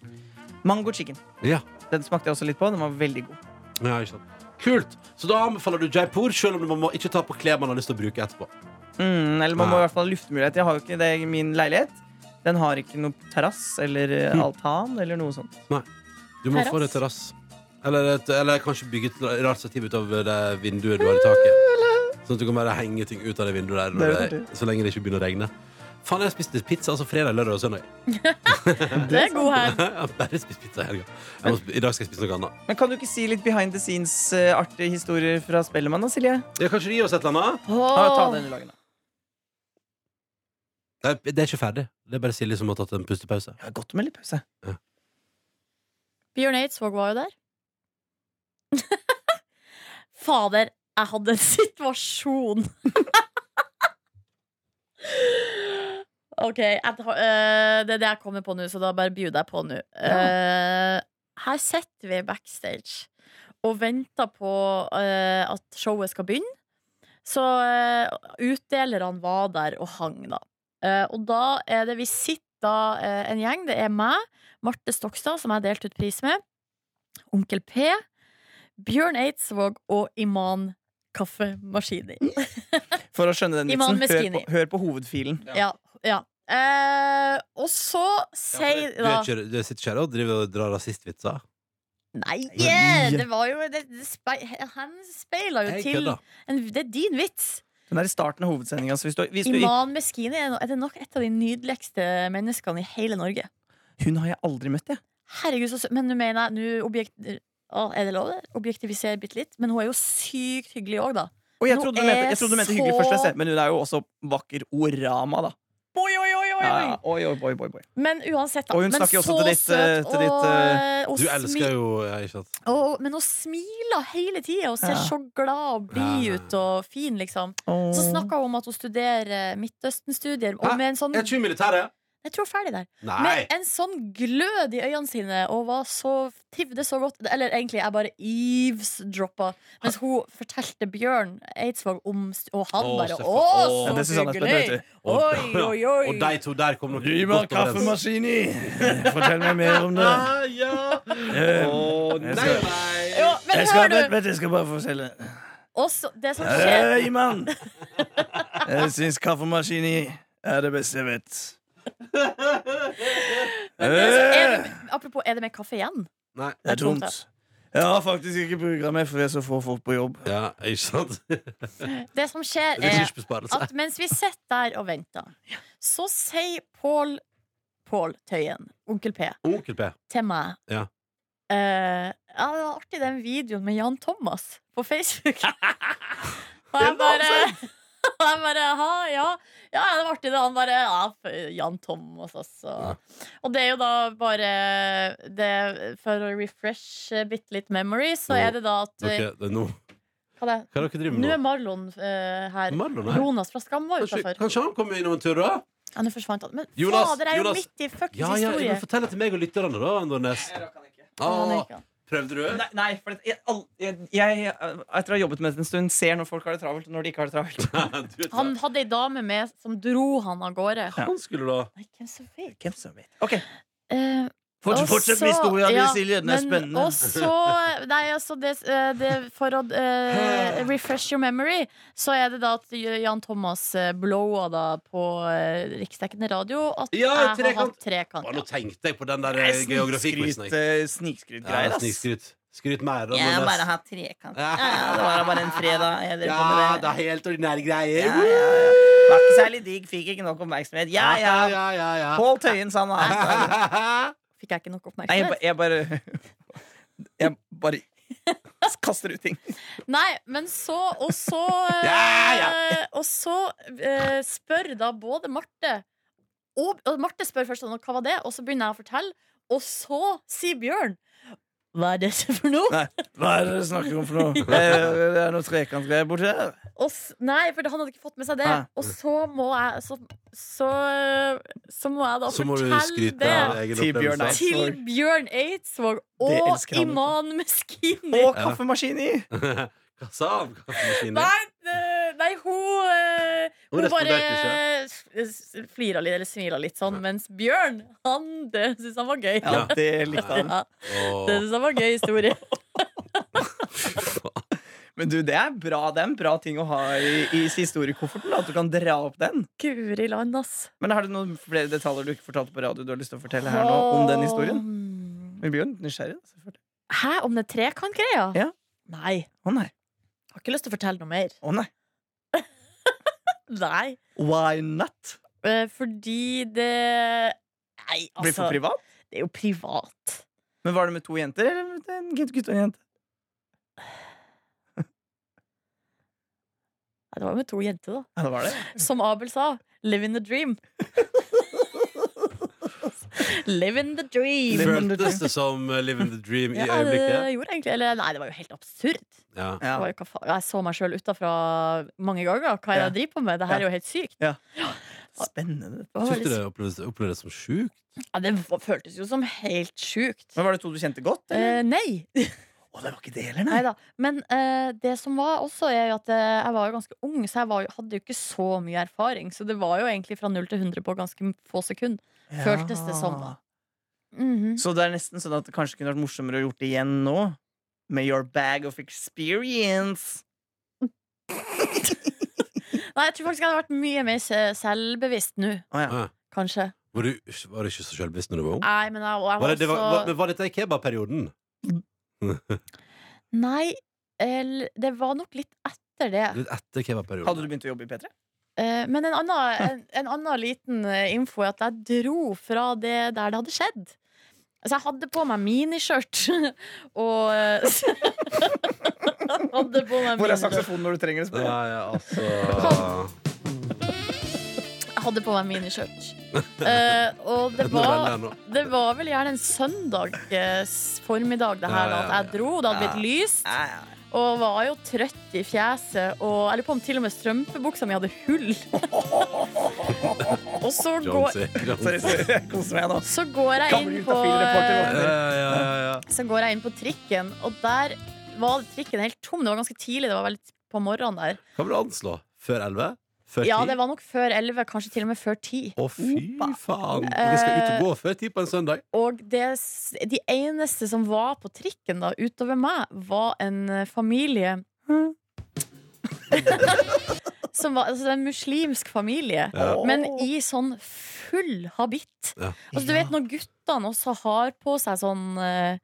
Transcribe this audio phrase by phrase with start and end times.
[0.65, 1.19] Mango chicken.
[1.45, 1.59] Ja.
[1.91, 2.71] Den smakte jeg også litt på.
[2.73, 3.49] Den var veldig god.
[3.85, 4.47] ja ikke sant.
[4.61, 4.97] Kult.
[5.21, 7.77] Så da anbefaler du Jaipur, selv om man må ikke ta på klær man har
[7.77, 8.49] lyst til å bruke etterpå.
[8.97, 10.57] Mm, eller man må i hvert fall ha luftmulighet.
[10.61, 11.93] Jeg har jo ikke det i min leilighet.
[12.45, 14.41] Den har ikke noe terrass eller eh, Hm.
[14.47, 15.59] altan eller noe sånt.
[15.71, 15.83] Nei.
[16.45, 16.71] Du må Terrass?
[16.73, 17.19] få deg terrass.
[17.85, 21.25] Eller, et- eller kanskje bygge et rart stativ ut av det vinduet du har i
[21.25, 21.67] taket.
[22.27, 24.31] Sånn at du kan bare henge ting ut av det vinduet der Det er når
[24.31, 25.51] det, så lenge det ikke begynner å regne.
[26.03, 27.83] Faen, jeg spiste pizza altså fredag, lørdag og søndag.
[29.11, 29.75] Det er god her.
[29.81, 31.05] Jeg har bare spist pizza i helga.
[31.45, 32.63] Jeg må sp- I dag skal jeg spise noe annet.
[32.69, 36.39] Men kan du ikke si litt behind the scenes-artige historier fra Spellemann, da, Silje?
[36.61, 37.69] Ja, kanskje gi oss et eller annet?
[37.69, 38.33] Ja, ta Åh.
[38.33, 38.80] den i lagen, da.
[41.05, 41.85] Nei, Det er ikke ferdig.
[42.05, 43.55] Det er bare Silje som har tatt en pustepause.
[43.63, 44.39] Ja, godt med litt pause.
[46.37, 47.33] Bjørn Eidsvåg var jo der.
[50.25, 50.69] Fader,
[51.01, 52.61] jeg hadde en situasjon.
[56.41, 59.41] OK, jeg, tar- eh, det er det jeg kommer på nå, så da bare bjuder
[59.43, 59.81] jeg på nå.
[59.97, 60.99] Uh,
[61.45, 63.09] her sitter vi backstage
[63.67, 64.53] og venter på
[64.89, 66.55] uh, at showet skal begynne.
[67.27, 68.09] Så uh,
[68.41, 70.41] utdelerne var der og hang, da.
[70.85, 73.67] Eh, og da er det Vi sitter da eh, en gjeng.
[73.69, 74.21] Det er meg,
[74.65, 76.43] Marte Stokstad, som jeg delte ut pris med.
[77.35, 77.89] Onkel P.
[78.81, 80.71] Bjørn Eidsvåg og Iman
[81.17, 82.19] Kaffemaskini.
[83.17, 85.41] For å skjønne den vitsen, hør på, hør på hovedfilen.
[85.57, 85.73] Ja.
[86.07, 86.23] ja.
[86.51, 88.05] Eh, og så
[88.37, 91.41] sier ja, du, du sitter ikke her og driver og drar rasistvitser?
[92.21, 97.15] Nei, yeah, det var jo det, det speila jo Jeg til en, Det er din
[97.15, 97.61] vits.
[97.91, 98.95] Den er i starten av hovedsendinga.
[99.51, 103.49] Iman Meskini er, er det nok et av de nydeligste menneskene i hele Norge.
[104.05, 104.99] hun har jeg aldri møtt, jeg.
[105.43, 107.13] Herregud, så Men nå mener jeg objekt,
[107.71, 108.33] å, Er det lov?
[108.55, 109.53] Objektivisere bitte litt.
[109.59, 111.29] Men hun er jo sykt hyggelig òg, da.
[111.61, 113.69] Og jeg trodde, du mente, jeg trodde du mente så- hyggelig først, men hun er
[113.69, 115.51] jo også vakker orama, da.
[116.01, 117.69] Oi, oi, oi, oi, oi.
[117.75, 117.83] Oi.
[117.97, 118.75] Men uansett, da.
[118.77, 121.27] Og hun snakker jo også til ditt, eh, søt, til ditt, og, eh, og Du
[121.35, 122.49] elsker jo ikke sant?
[122.67, 125.05] og, Men hun smiler hele tida og ser Ja.
[125.09, 126.35] så glad og blid Ja.
[126.35, 127.55] ut og fin, liksom.
[127.67, 130.55] Så snakka hun om at hun studerer Midtøsten-studier.
[130.61, 131.91] Og med en sånn Er ikke militæret?
[132.21, 132.87] Jeg tror er ferdig der.
[133.09, 133.21] Nei!
[133.25, 136.11] Med en sånn glød i øynene sine og var så,
[136.53, 137.17] trivdes så godt.
[137.33, 139.47] Eller egentlig, jeg bare eavesdroppa
[139.85, 143.45] mens hun fortalte Bjørn Eidsvåg om Og han Å, bare Å,
[144.05, 144.81] så Ja, hyggelig!
[145.01, 146.09] Oi, oi, oi.
[146.13, 148.35] Og de to der kom nok Gi meg kaffemaskini!
[149.15, 150.09] Fortell meg mer om det.
[150.11, 150.75] Ah, ja.
[151.01, 153.07] Å, nei, skal- nei.
[153.17, 154.13] Jo, men Jeg skal, hør vent, du!
[154.17, 155.09] vent, jeg skal bare fortelle.
[155.81, 157.47] Også, det som skjer Hei, mann!
[158.69, 159.95] Jeg syns kaffemaskini
[160.45, 161.41] er det beste jeg vet.
[163.81, 166.07] Men er det, Apropos, er det med kaffe igjen?
[166.39, 166.53] nei.
[166.65, 167.27] Det er tomt.
[167.71, 170.17] Jeg har faktisk ikke bruka meg, for det er så få folk på jobb.
[170.27, 171.21] Ja, ikke sant?
[172.19, 173.05] Det som skjer, er
[173.61, 175.29] at mens vi sitter der og venter,
[175.79, 177.19] så sier Pål
[177.91, 179.91] Pål Tøyen, onkel P, Onkel P.
[180.11, 180.87] til meg Ja.
[181.51, 185.43] Uh, ja, det var artig den videoen med Jan Thomas på Facebook.
[186.73, 187.71] og jeg bare
[188.25, 189.27] og jeg bare, aha, ja,
[189.73, 190.41] ja, det var artig det.
[190.41, 192.75] Han bare, ja, Jan Thomas, altså.
[193.45, 194.51] Og det er jo da bare
[195.41, 195.51] det,
[196.03, 199.67] For å refresh bitte litt memory, så er det da at okay, det er nå.
[200.41, 200.61] Hva er det?
[200.73, 201.41] Hva er dere driver Nå Nå er?
[201.45, 202.77] Marlon uh, her.
[202.81, 203.19] Marlon her?
[203.21, 204.39] Jonas fra Skam var Kanskje, utafor.
[204.41, 205.51] kanskje han kommer innom en tur, da?
[205.91, 206.55] Ja, nå forsvant han.
[206.57, 207.61] Men Jonas, fader, jeg er jo Jonas.
[207.61, 208.77] midt i fuckings Ja, ja, historie.
[208.85, 209.95] Fortell det til meg og lytterne, da.
[210.01, 210.69] Ja, ikke
[211.21, 211.81] Ah,
[212.11, 212.43] prøvde du?
[212.59, 215.93] Nei, nei for jeg, all- jeg, jeg, etter å ha jobbet med det en stund,
[215.95, 218.29] ser når folk har det travelt, og når de ikke har det travelt.
[218.39, 220.91] Han hadde ei dame med som dro han av gårde.
[220.99, 222.55] Han skulle da Nei, hvem som vet?
[222.61, 223.09] Hvem som vet?
[223.25, 223.41] Okay.
[223.95, 224.27] Eh,
[224.61, 226.17] Fortsett, fortsett historien med historia ja, Silje.
[226.21, 226.81] Den er men spennende.
[226.85, 227.29] også
[227.89, 231.63] Nei, altså, det, eh, det, for å uh, refresh your memory,
[231.97, 236.93] så er det da at Jan Thomas eh, blowa da på uh, riksdekkende radio at
[236.93, 238.29] Ja, jeg har hatt trekant.
[238.29, 238.37] Ja.
[238.37, 240.53] Nå tenkte jeg på den der geografiquizen.
[240.93, 241.81] Snikskrytgreier, Ja.
[241.81, 242.35] Snikskryt.
[242.53, 243.07] Skryt mer.
[243.07, 244.37] da, Jeg har bare hatt trekant.
[244.37, 244.53] Ja.
[244.59, 246.05] Det var bare en fredag.
[246.05, 248.11] Jeg Ja, det er helt ordinære greier.
[248.11, 248.71] Ja, ja, ja.
[249.11, 250.93] Var ikke særlig digg, fikk ikke nok oppmerksomhet.
[250.93, 251.37] Ja, ja.
[251.49, 252.17] ja, ja, ja.
[252.19, 254.17] Pål Tøyen sa noe annet.
[254.41, 255.43] Fikk jeg ikke nok Nei, jeg, ba- oppmerksomhet?
[255.45, 256.01] jeg bare
[257.21, 257.81] Jeg bare
[258.85, 259.37] kaster ut ting.
[259.97, 261.41] Nei, men så Og så
[261.87, 262.01] ja,
[262.41, 262.51] Ja,
[262.99, 265.79] Og så uh, spør da både Marte
[266.61, 269.13] og, og Marte spør først sånn, hva var det, og så begynner jeg å fortelle,
[269.55, 270.97] og så sier Bjørn
[271.77, 272.71] hva er det for noe?
[272.75, 272.87] Nei,
[273.21, 274.33] hva er det du snakker om for noe?
[274.35, 276.51] Det er, det er noe trekantgreier borti her.
[276.81, 278.49] Og, s- nei, for han hadde ikke fått med seg det.
[278.51, 278.65] Nei.
[278.81, 279.99] Og så må jeg Så,
[280.35, 280.71] så,
[281.71, 284.39] så må jeg da Så må du fortelle skryte det av egen Til Bjørn opplevelse.
[284.39, 284.81] til Eidsvåg.
[284.89, 286.81] Bjørn Eidsvåg Det og han.
[286.83, 288.25] Iman Meskini.
[288.25, 289.13] Og kaffemaskin i!
[290.01, 290.55] Hva sa han?
[290.65, 291.19] Kaffemaskinen?
[291.21, 294.19] Nei, det- nei, hun eh, Hun Hun bare
[295.75, 299.39] flira litt, eller smila litt sånn, mens Bjørn, han det syntes han var gøy.
[299.45, 300.51] Ja, det likte han.
[300.51, 300.65] Ja,
[301.29, 302.35] det syntes han var gøy historie.
[305.01, 305.87] Men du, det er bra.
[305.97, 308.29] Det er en bra ting å ha i, i historiekofferten.
[308.35, 309.47] da, At du kan dra opp den.
[309.63, 310.67] Guri land, ass.
[310.83, 313.21] Men har du noen flere detaljer du ikke fortalte på radio du har lyst til
[313.21, 314.61] å fortelle her nå om den historien?
[314.61, 315.39] Åh.
[315.41, 316.19] Vi blir jo nysgjerrig.
[316.19, 316.61] da, selvfølgelig.
[317.01, 318.27] Hæ, om den trekantgreia?
[318.37, 318.49] Ja.
[318.93, 319.15] Nei.
[319.47, 319.69] Å nei.
[320.35, 321.33] Har ikke lyst til å fortelle noe mer.
[321.41, 321.65] Å nei.
[323.51, 323.97] Nei.
[324.21, 325.17] Why not?
[325.43, 326.71] Eh, fordi det
[327.91, 328.85] Nei, Blir altså for privat?
[329.11, 330.21] Det er jo privat.
[330.65, 332.79] Men var det med to jenter, eller med en gutt, gutt og en jente?
[337.11, 338.03] Nei, det var med to jenter, da.
[338.17, 338.53] Ja, det var det.
[338.85, 340.57] Som Abel sa, live in the dream.
[343.47, 344.59] live in the dream.
[344.61, 347.33] Føltes det som living Live in the Dream i Ja, det øyeblikket?
[347.35, 349.01] gjorde egentlig Eller nei, det var jo helt absurd.
[349.37, 349.49] Ja.
[349.61, 349.79] Det Ja.
[349.79, 351.33] var jo, hva faen, jeg så meg sjøl utafra
[351.99, 352.59] mange ganger.
[352.59, 353.39] Hva er det jeg driver på med?
[353.41, 354.17] Det her er jo helt sykt.
[355.21, 355.71] Spennende.
[355.85, 357.75] Det var Syns du det opplevdes, som sjukt?
[358.15, 360.29] Ja, det føltes jo som helt sjukt.
[360.37, 361.25] Men Var det to du kjente godt?
[361.35, 361.59] Eller?
[361.59, 362.27] Eh, nei.
[362.71, 363.73] Å, det var ikke det heller, nei.
[363.99, 367.25] Men eh, det som var også, er jo at eh, jeg var jo ganske ung,
[367.27, 369.33] så jeg var, jo- hadde jo ikke så mye erfaring.
[369.35, 371.99] Så det var jo egentlig fra 0 til 100 på ganske få sekunder.
[372.31, 373.33] Føltes det som, da.
[374.17, 374.57] Mhm.
[374.59, 376.97] Så det er nesten sånn at det kanskje kunne vært morsommere å gjort det igjen
[377.07, 377.19] nå?
[377.91, 380.23] Med your bag of experience.
[382.91, 384.19] Nei, jeg tror faktisk jeg hadde vært mye mer
[384.59, 385.89] selvbevisst nå, Ah, ja.
[386.01, 386.07] Ja.
[386.35, 386.71] kanskje.
[386.95, 387.11] Var du,
[387.53, 388.65] var du ikke så selvbevisst når du var ung?
[388.65, 391.29] Nei, men jeg, jeg Var, var det, var, var, men var dette i kebabperioden?
[393.41, 393.67] Nei,
[394.19, 396.25] det var nok litt etter det.
[396.41, 397.29] Litt etter kebabperioden?
[397.31, 398.11] Hadde du begynt å jobbe i P3?
[398.61, 402.75] Eh, Men en annen, en, en annen liten eh, info er at jeg dro fra
[402.77, 403.97] det der det hadde skjedd.
[404.61, 406.19] Altså, jeg hadde på meg miniskjørt
[407.05, 407.65] og eh,
[409.55, 411.45] Hadde på meg Hvor er saksofonen når du trenger det?
[411.47, 412.21] Ja, ja, altså
[414.91, 416.11] Jeg hadde på meg miniskjørt.
[416.61, 420.19] Uh, og det var, det var vel gjerne en søndag
[421.07, 422.51] formiddag det her, at jeg dro.
[422.61, 423.49] Det hadde blitt lyst.
[424.11, 426.19] Og var jo trøtt i fjeset.
[426.19, 428.49] Og jeg lurer på om til og med strømpebuksa mi hadde hull.
[430.65, 431.31] og så går.
[431.37, 432.25] Sorry, sorry.
[432.27, 433.01] Jeg koser meg nå.
[433.07, 434.17] så går jeg inn på.
[436.11, 437.95] Så går jeg inn på trikken, og der
[438.41, 439.45] var trikken helt tom.
[439.45, 441.39] Det var ganske tidlig, det var veldig på morgenen der.
[441.57, 442.19] Hva vil du anslå?
[442.41, 442.93] Før elleve?
[443.31, 445.61] Før Ja, det var nok før elleve, kanskje til og med før ti.
[445.79, 447.05] Å, fy faen!
[447.07, 448.83] Vi skal ut og gå før ti på en søndag.
[448.97, 449.55] Og det,
[450.11, 454.59] de eneste som var på trikken da, utover meg, var en eh, familie
[457.61, 459.51] Som var altså, en muslimsk familie.
[459.53, 459.85] Ja.
[459.87, 462.33] Men i sånn full habitt.
[462.35, 462.53] Ja.
[462.73, 465.77] Altså, du vet når guttene også har på seg sånn uh,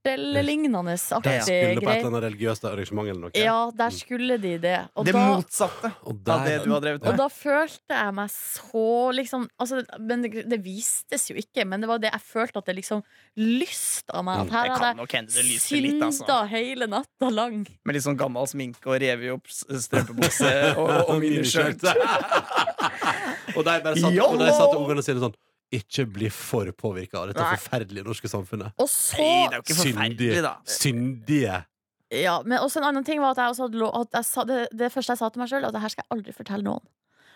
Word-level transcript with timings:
kjortellignende 0.00 0.92
aktig 0.92 1.42
Skulle 1.44 1.80
på 1.80 1.90
et 1.90 1.98
eller 1.98 2.08
annet 2.08 2.24
religiøst 2.24 2.64
arrangement 2.64 3.08
eller 3.08 3.20
noe. 3.26 3.32
Ja, 3.36 3.70
der 3.76 3.90
skulle 3.94 4.38
de 4.40 4.56
det. 4.58 4.76
Og 4.94 5.04
Det 5.06 5.14
da, 5.14 5.24
motsatte 5.34 5.92
Og 6.06 6.28
av 6.28 6.44
det 6.46 6.56
du 6.64 6.70
har 6.72 6.80
drevet 6.80 7.06
og 7.10 7.16
da 7.18 7.28
følte 7.32 7.96
jeg 7.96 8.14
meg 8.16 8.30
så 8.32 8.84
liksom 9.16 9.46
altså, 9.60 9.82
Men 9.98 10.22
det, 10.24 10.44
det 10.48 10.60
vistes 10.64 11.28
jo 11.30 11.36
ikke, 11.36 11.64
men 11.68 11.80
det 11.80 11.90
var 11.90 12.00
det 12.02 12.10
jeg 12.12 12.24
følte 12.24 12.60
at 12.60 12.70
det 12.70 12.76
liksom 12.80 13.02
lyst 13.36 14.10
av 14.12 14.24
meg. 14.24 14.40
At 14.40 14.50
Det 14.50 14.56
her 14.56 14.70
kan 14.70 15.02
hadde 15.02 15.18
jeg 15.20 15.46
lyser 15.46 15.84
litt, 15.84 16.02
altså. 16.02 16.24
synda 16.24 16.38
hele 16.50 16.88
natta 16.90 17.30
lang. 17.32 17.62
Med 17.84 17.96
litt 17.96 18.06
sånn 18.06 18.18
gammel 18.20 18.48
sminke 18.50 18.90
og 18.90 18.98
revet 19.02 19.36
opp 19.36 19.50
strømpebukse 19.50 20.50
og, 20.80 20.90
og 21.06 21.20
miniskjørt. 21.22 21.84
og 23.56 23.62
der 23.66 23.84
bare 23.84 23.96
satt, 24.00 24.20
og 24.24 24.40
der 24.40 24.52
satt 24.56 24.76
ungene 24.76 25.04
sine 25.04 25.24
sånn 25.24 25.36
Ikke 25.70 26.04
bli 26.10 26.30
for 26.34 26.66
påvirka 26.74 27.20
av 27.20 27.28
dette 27.30 27.42
Nei. 27.44 27.56
forferdelige 27.56 28.06
norske 28.06 28.30
samfunnet. 28.30 28.74
Og 28.82 28.88
så 28.90 29.20
Nei, 29.22 29.46
det 29.46 29.54
er 29.54 29.60
jo 29.60 29.66
ikke 29.66 29.76
forferdelig, 29.78 30.30
Syndige. 30.30 30.42
da. 30.46 30.54
Syndige. 30.66 31.58
Ja, 32.10 32.40
men 32.42 32.58
også 32.58 32.80
en 32.80 32.88
annen 32.88 33.06
ting 33.06 33.20
var 33.22 33.36
at 33.36 33.42
jeg 33.44 33.52
også 33.54 33.68
hadde 33.68 33.78
lov 33.78 33.94
at 34.00 34.18
jeg 34.18 34.26
sa, 34.26 34.44
det, 34.48 34.58
det 34.74 34.90
første 34.90 35.14
jeg 35.14 35.20
sa 35.20 35.28
til 35.30 35.44
meg 35.44 35.52
sjøl, 35.52 35.68
at 35.68 35.76
det 35.76 35.82
her 35.84 35.92
skal 35.94 36.02
jeg 36.02 36.16
aldri 36.16 36.34
fortelle 36.34 36.66
noen. 36.66 36.82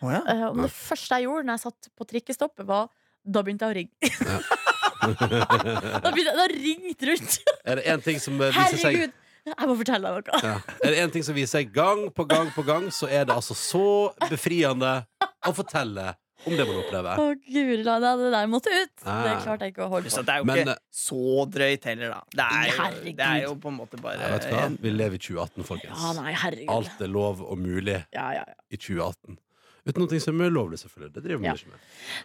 Oh, 0.02 0.10
ja. 0.10 0.20
uh, 0.26 0.46
og 0.50 0.62
det 0.64 0.70
første 0.74 1.14
jeg 1.14 1.28
gjorde 1.28 1.46
når 1.46 1.60
jeg 1.60 1.62
satt 1.68 1.90
på 1.94 2.06
trikkestoppet, 2.10 2.66
var 2.66 2.88
da 3.24 3.42
begynte 3.46 3.68
jeg 3.68 3.72
å 3.72 3.76
ringe. 3.78 3.94
da 6.04 6.10
begynte 6.10 6.32
jeg 6.32 6.42
å 6.42 6.48
ringe 6.50 6.96
rundt. 7.10 7.38
Er 7.62 7.78
det 7.78 7.86
én 7.94 8.02
ting 8.04 8.18
som 8.20 8.34
eh, 8.40 8.50
viser 8.50 8.80
seg 8.82 8.98
Herregud! 8.98 9.20
Jeg 9.44 9.68
må 9.68 9.74
fortelle 9.76 10.10
deg 10.10 10.28
noe. 10.32 10.38
ja. 10.40 10.76
Er 10.80 10.94
det 10.94 11.00
en 11.02 11.10
ting 11.12 11.24
som 11.26 11.36
viser 11.36 11.58
seg 11.60 11.72
gang 11.72 12.06
på 12.16 12.24
gang 12.28 12.48
på 12.54 12.64
gang, 12.64 12.86
så 12.88 13.08
er 13.12 13.26
det 13.28 13.34
altså 13.36 13.52
så 13.56 13.88
befriende 14.30 14.92
å 15.44 15.52
fortelle 15.52 16.14
om 16.44 16.56
det 16.58 16.64
man 16.66 16.78
opplever. 16.82 17.20
Å, 17.22 17.26
guri 17.46 17.76
la 17.86 17.94
det 18.02 18.32
der 18.34 18.48
måtte 18.50 18.72
ut. 18.74 18.94
Ah. 19.06 19.22
Det 19.24 19.36
klarte 19.44 19.68
jeg 19.68 19.74
ikke 19.74 19.84
å 19.86 19.90
holde 19.92 20.10
Så 20.12 20.24
det 20.26 20.34
er 20.34 20.42
jo 20.42 20.48
Men, 20.50 20.60
ikke 20.64 20.74
eh, 20.74 20.82
så 21.04 21.46
drøyt 21.54 21.86
heller, 21.88 22.12
da. 22.16 22.20
Det 22.34 22.48
er 22.58 22.66
jo, 22.72 23.14
det 23.14 23.28
er 23.28 23.40
jo 23.46 23.54
på 23.62 23.70
en 23.72 23.78
måte 23.78 24.00
bare 24.02 24.32
Vet 24.34 24.48
du 24.48 24.52
hva, 24.56 24.66
Vi 24.82 24.92
lever 24.92 25.16
i 25.16 25.22
2018, 25.22 25.68
folkens. 25.70 26.02
Ja, 26.02 26.12
nei, 26.18 26.34
herregud. 26.42 26.74
Alt 26.74 27.06
er 27.06 27.12
lov 27.14 27.40
og 27.46 27.58
mulig 27.62 27.96
Ja, 28.12 28.26
ja, 28.36 28.42
ja. 28.44 28.58
i 28.68 28.80
2018. 28.80 29.38
Uten 29.84 30.00
noe 30.00 30.18
som 30.24 30.38
er 30.40 30.48
ulovlig, 30.52 30.78
selvfølgelig. 30.80 31.12
Det 31.14 31.22
driver 31.26 31.40
man 31.42 31.50
Ja. 31.50 31.54
ikke 31.60 31.72
med. 31.74 31.80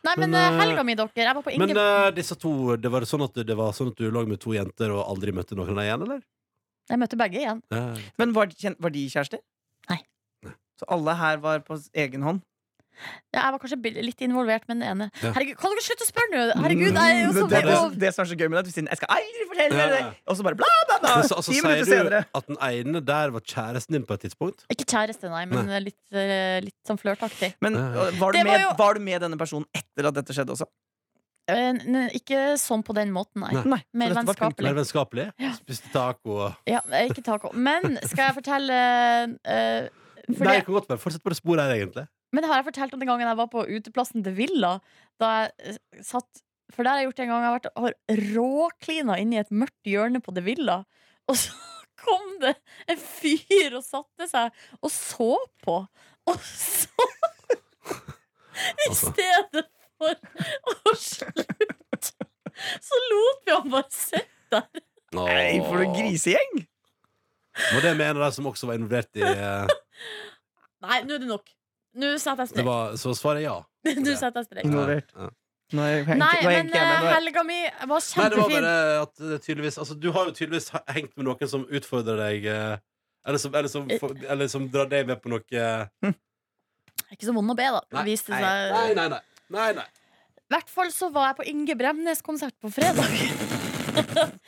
Nei, 0.08 0.14
men, 0.16 0.30
Men, 0.32 0.40
eh, 0.40 0.48
eh, 0.48 0.60
helga 0.64 0.84
mi, 0.88 0.96
dere. 0.96 1.12
Jeg 1.16 1.36
var 1.36 1.44
på 1.44 1.56
Men 1.60 1.70
Inge... 1.70 1.88
eh, 2.08 2.12
disse 2.16 2.36
to, 2.40 2.76
det 2.80 2.92
var 2.92 3.08
sånn 3.08 3.26
at 3.28 3.40
det 3.46 3.58
var 3.60 3.74
sånn 3.76 3.92
at 3.92 4.00
du 4.00 4.10
lå 4.10 4.26
med 4.28 4.40
to 4.40 4.54
jenter 4.56 4.94
og 4.96 5.04
aldri 5.06 5.34
møtte 5.36 5.56
noen 5.60 5.70
av 5.70 5.76
dem 5.76 5.84
igjen, 5.86 6.06
eller? 6.08 6.22
Jeg 6.90 7.00
møtte 7.02 7.20
begge 7.20 7.42
igjen. 7.44 7.60
Ja. 7.70 7.84
Men 8.18 8.32
var, 8.34 8.48
var 8.80 8.90
de 8.96 9.04
kjærester? 9.12 9.44
Nei. 9.92 10.00
Så 10.80 10.88
alle 10.88 11.14
her 11.20 11.38
var 11.44 11.60
på 11.68 11.76
egen 11.94 12.24
hånd? 12.24 12.40
Jeg 13.34 13.54
var 13.54 13.60
kanskje 13.62 13.92
litt 14.04 14.22
involvert 14.26 14.66
med 14.68 14.80
den 14.80 14.86
ene. 14.90 15.08
Ja. 15.22 15.32
Herregud, 15.36 15.58
kan 15.62 15.76
dere 15.76 15.86
slutte 15.86 16.06
å 16.06 16.10
spørre 16.10 16.32
nå? 16.34 16.42
Herregud, 16.64 16.98
jeg 17.00 17.16
er 17.16 17.22
jo 17.24 17.32
så 17.36 17.46
det, 17.52 17.62
det, 17.68 17.78
det 18.04 18.12
som 18.16 18.24
er 18.26 18.30
så 18.32 18.38
gøy 18.40 18.48
med 18.50 18.58
det, 18.58 18.60
er 18.60 18.66
at 18.66 18.70
vi 18.70 18.76
sier 18.76 18.90
'jeg 18.90 19.00
skal 19.02 19.14
aldri 19.18 19.48
fortelle 19.54 19.86
det', 19.94 20.12
og 20.28 20.38
så 20.38 20.44
bare 20.50 20.60
bla, 20.60 20.74
bla, 20.90 20.98
bla. 21.04 21.14
Så, 21.30 21.36
og 21.40 21.44
så 21.44 21.54
sier 21.54 21.80
du 21.80 21.86
senere. 21.86 22.26
at 22.36 22.48
den 22.48 22.58
ene 22.70 23.02
der 23.06 23.30
var 23.36 23.42
kjæresten 23.42 23.94
din 23.98 24.06
på 24.06 24.14
et 24.18 24.22
tidspunkt? 24.26 24.66
Ikke 24.74 24.86
kjæreste, 24.86 25.30
nei, 25.30 25.46
men 25.46 25.72
litt, 25.84 26.02
eh, 26.12 26.60
litt 26.62 26.78
sånn 26.88 26.98
flørtaktig. 27.00 27.54
Men 27.62 27.76
øh, 27.76 28.20
var, 28.20 28.32
du 28.32 28.38
med, 28.38 28.46
var 28.48 28.60
jo- 28.60 28.76
var 28.78 28.94
du 28.94 29.00
med 29.00 29.22
denne 29.22 29.38
personen 29.38 29.66
etter 29.74 30.08
at 30.08 30.14
dette 30.14 30.34
skjedde 30.34 30.52
også? 30.58 30.66
Eh, 31.50 32.10
Ikke 32.14 32.58
sånn 32.62 32.84
på 32.86 32.94
den 32.94 33.12
måten, 33.16 33.42
nei. 33.42 33.54
Nei. 33.58 33.64
Nei. 33.74 33.80
Mer 33.94 34.14
vennskapelig. 34.20 34.68
Mer 34.68 34.78
vennskapelig. 34.82 35.26
Ja. 35.42 35.54
Spiste 35.58 35.90
taco 35.94 36.36
og 36.46 36.70
Ja, 36.70 36.82
ikke 37.08 37.24
taco. 37.26 37.52
Men 37.54 37.98
skal 38.06 38.30
jeg 38.30 38.38
fortelle 38.38 38.78
uh, 39.34 39.90
for 40.30 40.46
Nei, 40.46 40.54
det, 40.54 40.58
jeg 40.60 40.66
kan 40.68 40.76
godt 40.78 40.90
bare 40.92 41.02
fortsette 41.02 41.26
på 41.26 41.34
det 41.34 41.40
sporet 41.40 41.66
her, 41.66 41.74
egentlig. 41.80 42.06
Men 42.34 42.44
det 42.46 42.50
har 42.52 42.60
jeg 42.62 42.68
fortalt 42.70 42.94
om 42.94 43.02
den 43.02 43.10
gangen 43.10 43.28
jeg 43.28 43.40
var 43.40 43.50
på 43.52 43.64
uteplassen 43.66 44.24
til 44.26 44.36
Villa? 44.38 44.76
Da 45.22 45.32
jeg 45.42 45.74
eh, 45.74 46.04
satt 46.06 46.44
For 46.74 46.86
det 46.86 46.92
har 46.92 47.00
jeg 47.02 47.10
gjort 47.10 47.22
en 47.24 47.32
gang. 47.32 47.42
Jeg 47.42 47.50
har 47.50 47.58
vært 47.58 47.72
har 47.82 47.96
råklina 48.36 49.16
inn 49.18 49.34
i 49.34 49.40
et 49.42 49.50
mørkt 49.50 49.90
hjørne 49.90 50.22
på 50.22 50.36
The 50.36 50.44
Villa. 50.46 50.84
Og 51.30 51.40
så 51.42 51.56
kom 52.04 52.36
det 52.44 52.54
en 52.90 53.02
fyr 53.02 53.80
og 53.80 53.84
satte 53.84 54.28
seg 54.30 54.54
og 54.80 54.92
så 54.94 55.32
på. 55.66 55.80
Og 56.30 56.38
så 56.46 57.10
I 58.60 58.90
Altså. 58.90 59.12
stedet 59.14 59.66
for 60.00 60.16
å 60.92 60.94
slutte, 61.00 62.28
så 62.84 63.00
lot 63.10 63.46
vi 63.48 63.54
han 63.56 63.72
bare 63.72 63.92
sitte 63.94 64.60
der. 64.60 64.84
Nei, 65.16 65.60
for 65.64 65.82
en 65.84 65.94
grisegjeng! 65.96 66.60
Var 67.74 67.84
det 67.84 67.94
med 68.00 68.12
en 68.12 68.20
av 68.20 68.26
de 68.28 68.36
som 68.36 68.48
også 68.52 68.70
var 68.70 68.78
involvert 68.80 69.20
i 69.20 69.24
eh, 69.26 69.72
Nei, 70.86 71.00
nå 71.08 71.16
er 71.18 71.24
det 71.24 71.30
nok. 71.32 71.50
Nå 72.00 72.10
satte 72.22 72.46
jeg 72.46 72.50
det 72.50 72.56
strek. 72.56 72.66
var, 72.70 72.96
Så 73.02 73.14
svaret 73.20 73.42
er 73.44 73.48
ja. 73.50 73.58
Du 74.08 74.12
satte 74.16 74.42
jeg 74.44 74.48
strek. 74.50 74.66
Ja. 74.66 74.72
Nå 74.72 74.82
er 74.88 74.92
jeg, 74.96 75.06
nå 75.76 75.84
er 75.86 76.16
Nei, 76.18 76.30
jeg 76.40 76.46
men 76.50 76.72
med. 76.72 76.76
eh, 76.80 76.94
er- 77.06 77.14
helga 77.20 77.44
mi 77.46 77.58
var 77.62 77.70
Nei, 77.70 77.84
det 77.86 77.94
var 77.94 78.32
kjempefin. 78.32 78.56
bare 78.64 79.02
at 79.04 79.14
det 79.34 79.42
tydeligvis 79.46 79.78
Altså, 79.84 80.00
du 80.02 80.08
har 80.16 80.26
jo 80.26 80.34
tydeligvis 80.40 80.72
hengt 80.96 81.14
med 81.20 81.28
noen 81.30 81.52
som 81.52 81.68
utfordrer 81.70 82.18
deg 82.24 82.48
eh, 82.50 82.78
eller 83.28 83.38
som, 83.44 83.54
eller, 83.54 83.70
som, 83.70 83.86
Eh. 83.92 84.10
eller 84.32 84.48
som 84.50 84.66
drar 84.74 84.88
deg 84.90 85.06
med 85.12 85.22
på 85.22 85.30
noe 85.30 85.44
eh, 85.54 86.14
Ikke 87.14 87.28
så 87.28 87.34
vond 87.36 87.52
å 87.54 87.56
be, 87.60 87.68
da. 87.76 87.82
Det 88.00 88.06
viste 88.08 88.34
nei, 88.34 88.40
seg 88.42 88.74
nei, 88.74 88.94
nei, 88.98 89.08
nei, 89.14 89.22
nei, 89.60 89.70
nei. 89.82 89.88
I 90.50 90.56
hvert 90.56 90.70
fall 90.74 90.90
så 90.96 91.12
var 91.14 91.28
jeg 91.30 91.38
på 91.44 91.46
Inge 91.52 91.76
Bremnes-konsert 91.78 92.56
på 92.62 92.72
fredag. 92.74 93.06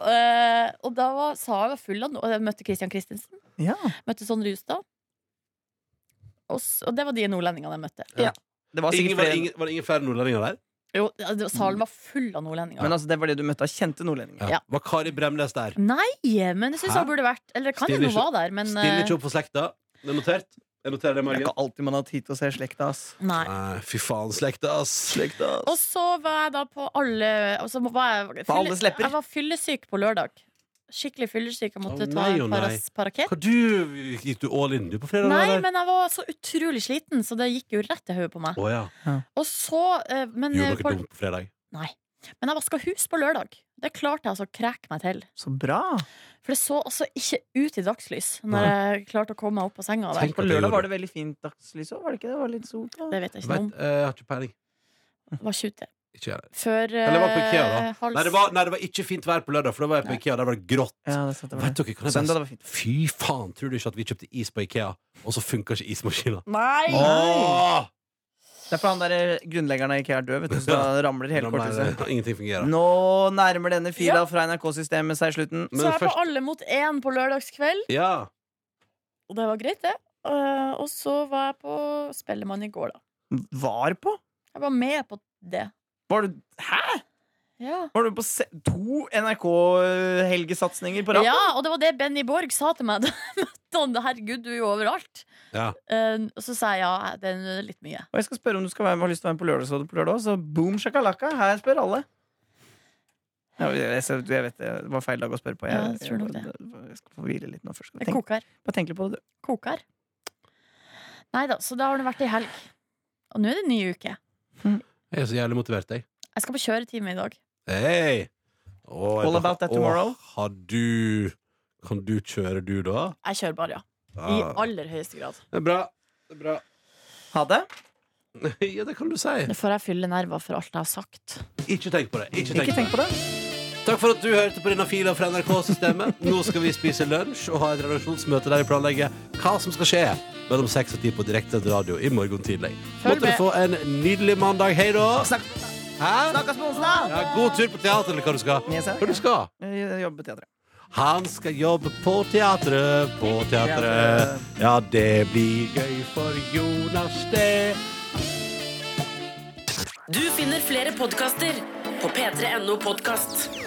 Eh, 0.00 0.68
og 0.86 0.94
da 0.96 1.06
var 1.14 1.34
saga 1.38 1.76
full 1.80 2.00
av 2.06 2.12
noe. 2.14 2.28
Jeg 2.32 2.42
møtte 2.44 2.64
Christian 2.66 2.90
Christensen. 2.92 3.38
Ja. 3.60 3.74
Møtte 4.08 4.24
Sondre 4.26 4.52
Justad. 4.54 4.80
Og, 6.50 6.64
og 6.86 6.96
det 6.96 7.06
var 7.08 7.16
de 7.16 7.28
nordlendingene 7.30 7.76
jeg 7.76 7.84
møtte. 7.86 8.08
Ja. 8.20 8.32
Det 8.70 8.84
var 8.84 8.94
Ingen, 8.94 9.16
var, 9.18 9.24
det 9.24 9.30
flere 9.30 9.38
ingen, 9.40 9.54
var 9.58 9.66
det 9.66 9.74
ingen 9.74 9.86
flere 9.86 10.06
nordlendinger 10.06 10.46
der? 10.46 10.58
Jo, 10.94 11.04
det 11.38 11.46
salen 11.52 11.78
var 11.78 11.90
full 11.90 12.32
av 12.34 12.42
nordlendinger. 12.42 12.82
Men 12.82 12.94
altså, 12.96 13.06
det 13.10 13.18
var 13.22 13.30
det 13.30 13.36
du 13.38 13.44
møtte 13.46 13.66
av 13.66 13.70
kjente 13.70 14.06
nordlendinger. 14.06 14.50
Ja. 14.50 14.58
Var 14.74 14.82
Kari 14.86 15.12
Bremnes 15.14 15.54
der? 15.54 15.76
Nei, 15.78 16.08
men 16.58 16.74
jeg 16.74 16.82
syns 16.82 16.96
jeg 16.98 17.06
burde 17.08 17.26
vært 17.26 17.54
Eller 17.54 17.70
det 17.70 17.78
kan 17.78 17.92
hende 17.92 18.10
hun 18.10 18.16
var 18.16 18.34
der, 18.34 18.56
men 18.58 18.70
Stiller 18.72 18.98
eh, 18.98 19.04
ikke 19.04 19.16
opp 19.18 19.24
for 19.26 19.34
slekta? 19.34 19.70
Det 20.00 20.10
er 20.10 20.18
notert? 20.18 20.60
Jeg 20.80 20.94
noterer 20.94 21.18
det, 21.18 21.22
Det 21.26 21.32
er 21.36 21.42
ikke 21.44 21.60
alltid 21.60 21.84
man 21.84 21.96
har 21.98 22.04
tid 22.08 22.24
til 22.24 22.32
å 22.32 22.38
se 22.38 22.48
slekta, 22.56 22.86
ass. 22.88 23.00
Nei. 23.20 23.42
Nei, 23.44 23.80
fy 23.84 23.98
faen, 24.00 24.30
slekta, 24.32 24.78
ass. 24.80 24.92
Slekta, 25.12 25.50
Og 25.68 25.76
så 25.76 26.04
var 26.24 26.46
jeg 26.46 26.54
da 26.54 26.62
på 26.72 26.86
alle 26.96 27.32
altså, 27.60 27.82
var 27.84 28.14
jeg, 28.14 28.46
På 28.48 28.56
alles 28.62 28.80
lepper? 28.86 29.04
Jeg 29.04 29.12
var 29.12 29.26
fyllesyk 29.28 29.84
på 29.90 30.00
lørdag. 30.00 30.40
Skikkelig 30.94 31.28
fyllesyk. 31.30 31.76
og 31.78 31.84
måtte 31.86 32.06
ta 32.10 32.24
nei, 32.26 32.40
en 32.40 32.50
parakett 32.50 32.90
paras, 32.90 32.90
Paracet. 32.96 33.30
Hva 33.30 33.38
du, 33.40 34.20
Gikk 34.24 34.42
du 34.42 34.48
all 34.50 34.76
in 34.76 34.90
du 34.90 34.98
på 35.02 35.10
fredag? 35.10 35.30
Nei, 35.32 35.44
eller? 35.46 35.64
men 35.64 35.78
jeg 35.80 35.88
var 35.90 36.12
så 36.12 36.24
utrolig 36.34 36.82
sliten, 36.84 37.24
så 37.26 37.38
det 37.38 37.50
gikk 37.52 37.78
jo 37.78 37.82
rett 37.86 38.12
i 38.12 38.16
hodet 38.18 38.32
på 38.34 38.42
meg. 38.42 38.58
Oh, 38.60 38.68
ja. 38.70 38.84
Og 39.38 39.46
så 39.48 39.82
eh, 40.08 40.26
Men, 40.34 40.54
Gjorde 40.56 40.66
eh, 40.66 40.76
dere 40.76 40.86
på, 40.86 40.94
dumt 40.98 41.12
på 41.12 41.20
fredag? 41.22 41.50
nei. 41.76 41.88
men 42.40 42.50
jeg 42.52 42.58
vaska 42.58 42.80
hus 42.84 43.06
på 43.08 43.20
lørdag. 43.22 43.54
Det 43.80 43.92
klarte 43.96 44.26
jeg 44.28 44.34
altså 44.34 44.44
å 44.44 44.52
kreke 44.52 44.90
meg 44.90 45.00
til. 45.00 45.22
Så 45.40 45.52
bra. 45.56 45.80
For 46.44 46.52
det 46.52 46.58
så 46.60 46.80
altså 46.82 47.06
ikke 47.16 47.38
ut 47.56 47.78
i 47.80 47.84
dagslys 47.86 48.28
når 48.44 48.66
jeg 48.66 49.06
klarte 49.08 49.32
å 49.32 49.38
komme 49.40 49.60
meg 49.60 49.70
opp 49.70 49.78
på 49.78 49.84
senga. 49.86 50.10
Der. 50.16 50.34
På 50.36 50.44
lørdag 50.44 50.72
var 50.74 50.84
det 50.84 50.90
veldig 50.92 51.08
fint 51.08 51.38
dagslys 51.44 51.94
òg, 51.96 52.02
var 52.04 52.12
det 52.12 52.20
ikke 52.20 52.32
det? 52.32 52.40
Var 52.42 52.52
litt 52.56 52.68
sol. 52.68 52.84
Det 52.90 53.22
vet 53.24 53.38
jeg 53.38 53.44
ikke 53.46 53.54
noe 53.54 53.64
om. 53.64 53.72
eh, 53.78 53.94
jeg 53.94 54.04
har 54.08 54.14
ikke 54.18 54.28
peiling. 54.34 54.52
Var 55.30 55.42
var 55.46 55.56
20. 55.62 55.88
Ikke. 56.16 56.36
Før 56.52 56.90
Eller 56.90 57.20
var 57.22 57.28
på 57.32 57.40
Ikea, 57.40 57.62
da. 57.70 57.76
eh, 57.88 57.94
hals- 58.00 58.14
Nei 58.18 58.22
det, 58.26 58.32
var, 58.34 58.50
nei, 58.52 58.64
det 58.66 58.72
var 58.74 58.80
ikke 58.84 59.04
fint 59.06 59.24
vær 59.30 59.40
på 59.46 59.52
lørdag, 59.54 59.72
for 59.76 59.86
da 59.86 59.88
var 59.92 60.00
jeg 60.02 60.06
på 60.10 60.16
Ikea. 60.18 60.36
Der 60.36 60.44
var 60.48 60.56
det 60.58 60.66
grått. 60.66 60.96
Ja, 61.06 61.20
det, 61.30 61.36
satt, 61.38 61.50
det 61.50 61.56
var 61.60 61.68
Vet 61.68 61.76
det. 61.78 61.86
dere, 61.94 62.10
Søndag 62.12 62.34
det 62.34 62.42
var 62.42 62.50
fint. 62.50 62.62
Fy 62.66 62.96
faen, 63.08 63.52
tror 63.54 63.70
du 63.70 63.76
ikke 63.78 63.92
at 63.92 63.96
vi 64.00 64.04
kjøpte 64.10 64.28
is 64.42 64.50
på 64.50 64.64
Ikea, 64.66 64.90
og 65.24 65.32
så 65.36 65.40
funka 65.44 65.78
ikke 65.78 65.86
ismaskina? 65.94 66.42
Nei! 66.50 66.90
Det 68.70 68.76
er 68.78 68.82
for 68.84 68.92
han 68.92 69.00
der 69.02 69.40
grunnleggeren 69.50 69.90
av 69.90 69.98
IKEA 70.02 70.18
er 70.20 70.26
død, 70.28 70.42
vet 70.44 70.52
du, 70.54 70.58
så 70.62 70.76
da 70.76 71.00
ramler 71.02 71.32
hele 71.34 71.48
korthuset. 71.50 72.02
Ingenting 72.12 72.36
fungerer. 72.38 72.68
Nå 72.70 72.82
nærmer 73.34 73.72
denne 73.74 73.90
fila 73.96 74.20
fra 74.30 74.44
NRK-systemet 74.46 75.18
seg 75.18 75.34
slutten. 75.34 75.64
Så 75.72 75.80
jeg 75.88 75.90
er 75.90 75.98
først- 76.04 76.14
på 76.14 76.22
Alle 76.22 76.42
mot 76.46 76.62
én 76.68 77.00
på 77.02 77.10
lørdagskveld, 77.16 77.88
Ja. 77.90 78.12
og 79.30 79.36
det 79.40 79.48
var 79.50 79.58
greit, 79.58 79.82
det. 79.82 79.96
Eh, 80.30 80.72
og 80.78 80.86
så 80.92 81.16
var 81.30 81.48
jeg 81.50 81.58
på 81.64 81.74
Spellemann 82.14 82.62
i 82.62 82.68
går, 82.70 82.92
da. 82.94 83.00
Var 83.64 83.94
på? 83.98 84.14
Jeg 84.54 84.62
var 84.62 84.70
med 84.70 85.08
på 85.08 85.18
det. 85.42 85.66
Var 86.10 86.26
du 86.26 86.34
Hæ?! 86.60 86.82
Ja. 87.60 87.82
Var 87.92 88.06
du 88.06 88.14
på 88.16 88.22
se 88.24 88.46
to 88.64 89.02
NRK-helgesatsinger 89.12 91.04
på 91.04 91.12
rappen? 91.12 91.26
ja, 91.28 91.40
og 91.52 91.60
det 91.64 91.72
var 91.74 91.80
det 91.82 91.90
Benny 91.98 92.22
Borg 92.24 92.52
sa 92.56 92.70
til 92.76 92.86
meg 92.88 93.02
da 93.04 93.10
jeg 93.12 93.42
møtte 93.42 93.82
han. 93.82 93.98
Herregud, 94.06 94.40
du 94.46 94.48
er 94.54 94.56
jo 94.62 94.70
overalt. 94.70 95.24
ja. 95.52 95.66
Uh, 95.92 96.24
og 96.32 96.40
så 96.46 96.54
sa 96.56 96.70
jeg 96.78 96.86
ja, 96.86 97.10
det 97.20 97.34
er 97.34 97.60
litt 97.66 97.76
mye. 97.84 98.00
Og 98.08 98.16
jeg 98.22 98.30
skal 98.30 98.40
spørre 98.40 98.62
om 98.62 98.64
du 98.64 98.72
skal 98.72 98.88
være 98.88 98.96
med, 98.96 99.04
har 99.04 99.12
lyst 99.12 99.20
til 99.20 99.28
å 99.28 99.30
være 99.30 99.36
med 99.36 99.42
på 99.44 99.50
Lørdagsrådet 99.50 99.90
på 99.92 100.00
lørdag. 100.00 100.22
Så 100.24 100.38
boom 100.40 100.80
shakalaka, 100.80 101.34
her 101.36 101.60
spør 101.60 101.82
alle. 101.84 102.00
Ja, 103.60 103.68
jeg, 103.76 103.92
jeg, 103.92 104.24
jeg 104.32 104.44
vet 104.48 104.56
det, 104.64 104.68
var 104.96 105.04
feil 105.04 105.20
dag 105.20 105.36
å 105.36 105.40
spørre 105.44 105.60
på. 105.60 105.68
Jeg, 105.68 105.76
Ja, 105.76 105.92
jeg 105.92 106.06
tror 106.08 106.22
nok 106.22 106.32
det. 106.32 106.44
jeg 106.94 106.96
skal 107.02 107.12
få 107.18 107.26
hvile 107.28 107.50
litt 107.52 107.64
nå 107.68 107.76
først. 107.76 107.92
Tenk, 108.00 108.14
koker. 108.16 108.46
bare 108.64 108.78
tenk 108.78 108.88
litt 108.88 108.96
på 109.02 109.10
det, 109.12 109.20
du. 109.20 109.26
Koker. 109.44 109.84
Nei 111.36 111.44
da, 111.52 111.60
så 111.60 111.76
da 111.76 111.90
har 111.92 112.00
det 112.00 112.08
vært 112.08 112.24
ei 112.24 112.30
helg. 112.32 112.54
Og 113.36 113.44
nå 113.44 113.52
er 113.52 113.60
det 113.60 113.66
en 113.68 113.70
ny 113.76 113.82
uke. 113.92 114.16
Jeg 115.10 115.22
er 115.24 115.26
så 115.26 115.34
jævlig 115.40 115.56
motivert, 115.58 115.90
jeg. 115.90 116.04
Jeg 116.36 116.42
skal 116.44 116.54
på 116.54 116.62
kjøretime 116.62 117.12
i 117.12 117.18
dag. 117.18 117.36
Hey! 117.70 118.26
Åh, 118.90 119.24
All 119.26 119.36
about 119.38 119.58
that 119.62 119.70
åh, 119.70 119.76
tomorrow. 119.76 120.14
Har 120.36 120.48
du 120.50 121.30
Kan 121.86 122.02
du 122.04 122.18
kjøre, 122.20 122.60
du, 122.60 122.82
da? 122.84 123.06
Jeg 123.30 123.36
kjører 123.40 123.56
bare, 123.56 123.70
ja. 123.78 123.80
I 124.28 124.38
Ja. 124.40 124.52
aller 124.62 124.88
høyeste 124.90 125.18
grad. 125.18 125.34
Det 125.50 125.56
er 125.62 125.64
bra. 125.64 125.78
Det 126.28 126.36
er 126.36 126.42
bra. 126.42 126.56
Ha 127.34 127.44
det. 127.44 127.62
Ja, 128.76 128.84
det 128.84 128.96
kan 128.96 129.08
du 129.10 129.16
si. 129.18 129.32
Nå 129.48 129.56
får 129.58 129.72
jeg 129.78 129.86
fylle 129.88 130.06
nerver 130.06 130.38
for 130.38 130.54
alt 130.60 130.70
jeg 130.70 130.78
har 130.78 130.86
sagt. 130.86 131.40
Ikke 131.66 131.90
tenk 131.90 132.12
på 132.12 132.22
det. 132.22 132.30
Ikke 132.30 132.54
tenk, 132.54 132.68
Ikke 132.68 132.76
tenk 132.78 132.90
på 132.92 132.98
på 132.98 133.02
det. 133.02 133.39
Takk 133.80 133.96
for 133.98 134.12
at 134.12 134.20
du 134.22 134.28
hørte 134.34 134.60
på 134.62 134.70
denne 134.70 134.84
fila 134.86 135.14
fra 135.16 135.30
NRK-systemet. 135.32 136.20
Nå 136.22 136.42
skal 136.46 136.62
vi 136.62 136.72
spise 136.76 137.06
lunsj 137.08 137.48
og 137.50 137.62
ha 137.64 137.72
et 137.74 137.80
redaksjonsmøte 137.84 138.52
der 138.52 138.62
vi 138.62 138.68
planlegger 138.68 139.14
hva 139.40 139.54
som 139.62 139.72
skal 139.74 139.88
skje 139.88 140.04
mellom 140.50 140.68
6 140.68 140.94
og 140.98 141.02
10 141.06 141.14
på 141.16 141.26
direkte 141.26 141.60
radio 141.64 141.96
i 141.98 142.10
morgen 142.12 142.42
tidlig. 142.44 142.74
Måtte 143.04 143.24
du 143.24 143.32
få 143.38 143.50
en 143.56 143.76
nydelig 144.02 144.36
mandag. 144.38 144.76
Hei 144.78 144.90
da. 144.94 145.08
Snakkes 145.26 146.56
på 146.56 146.68
onsdag! 146.70 147.10
Ja, 147.12 147.20
god 147.34 147.56
tur 147.56 147.68
på 147.72 147.80
teater, 147.82 148.12
eller 148.14 148.24
hva 148.24 148.32
du 148.36 148.40
skal. 148.40 148.64
Hva 148.68 149.08
du 149.10 149.14
skal? 149.16 149.48
Jobbe 150.04 150.22
på 150.22 150.28
teatret. 150.28 150.48
Han 150.96 151.26
skal 151.30 151.54
jobbe 151.54 151.92
på 152.04 152.14
teatret, 152.32 153.12
på 153.20 153.32
teatret. 153.50 154.40
Ja, 154.58 154.74
det 154.90 155.28
blir 155.30 155.70
gøy 155.76 156.00
for 156.14 156.40
Jonas, 156.50 157.20
det. 157.30 157.76
Du 160.10 160.24
finner 160.34 160.58
flere 160.66 160.90
podkaster 160.98 161.60
på 162.02 162.10
p3.no 162.16 162.74
podkast. 162.82 163.59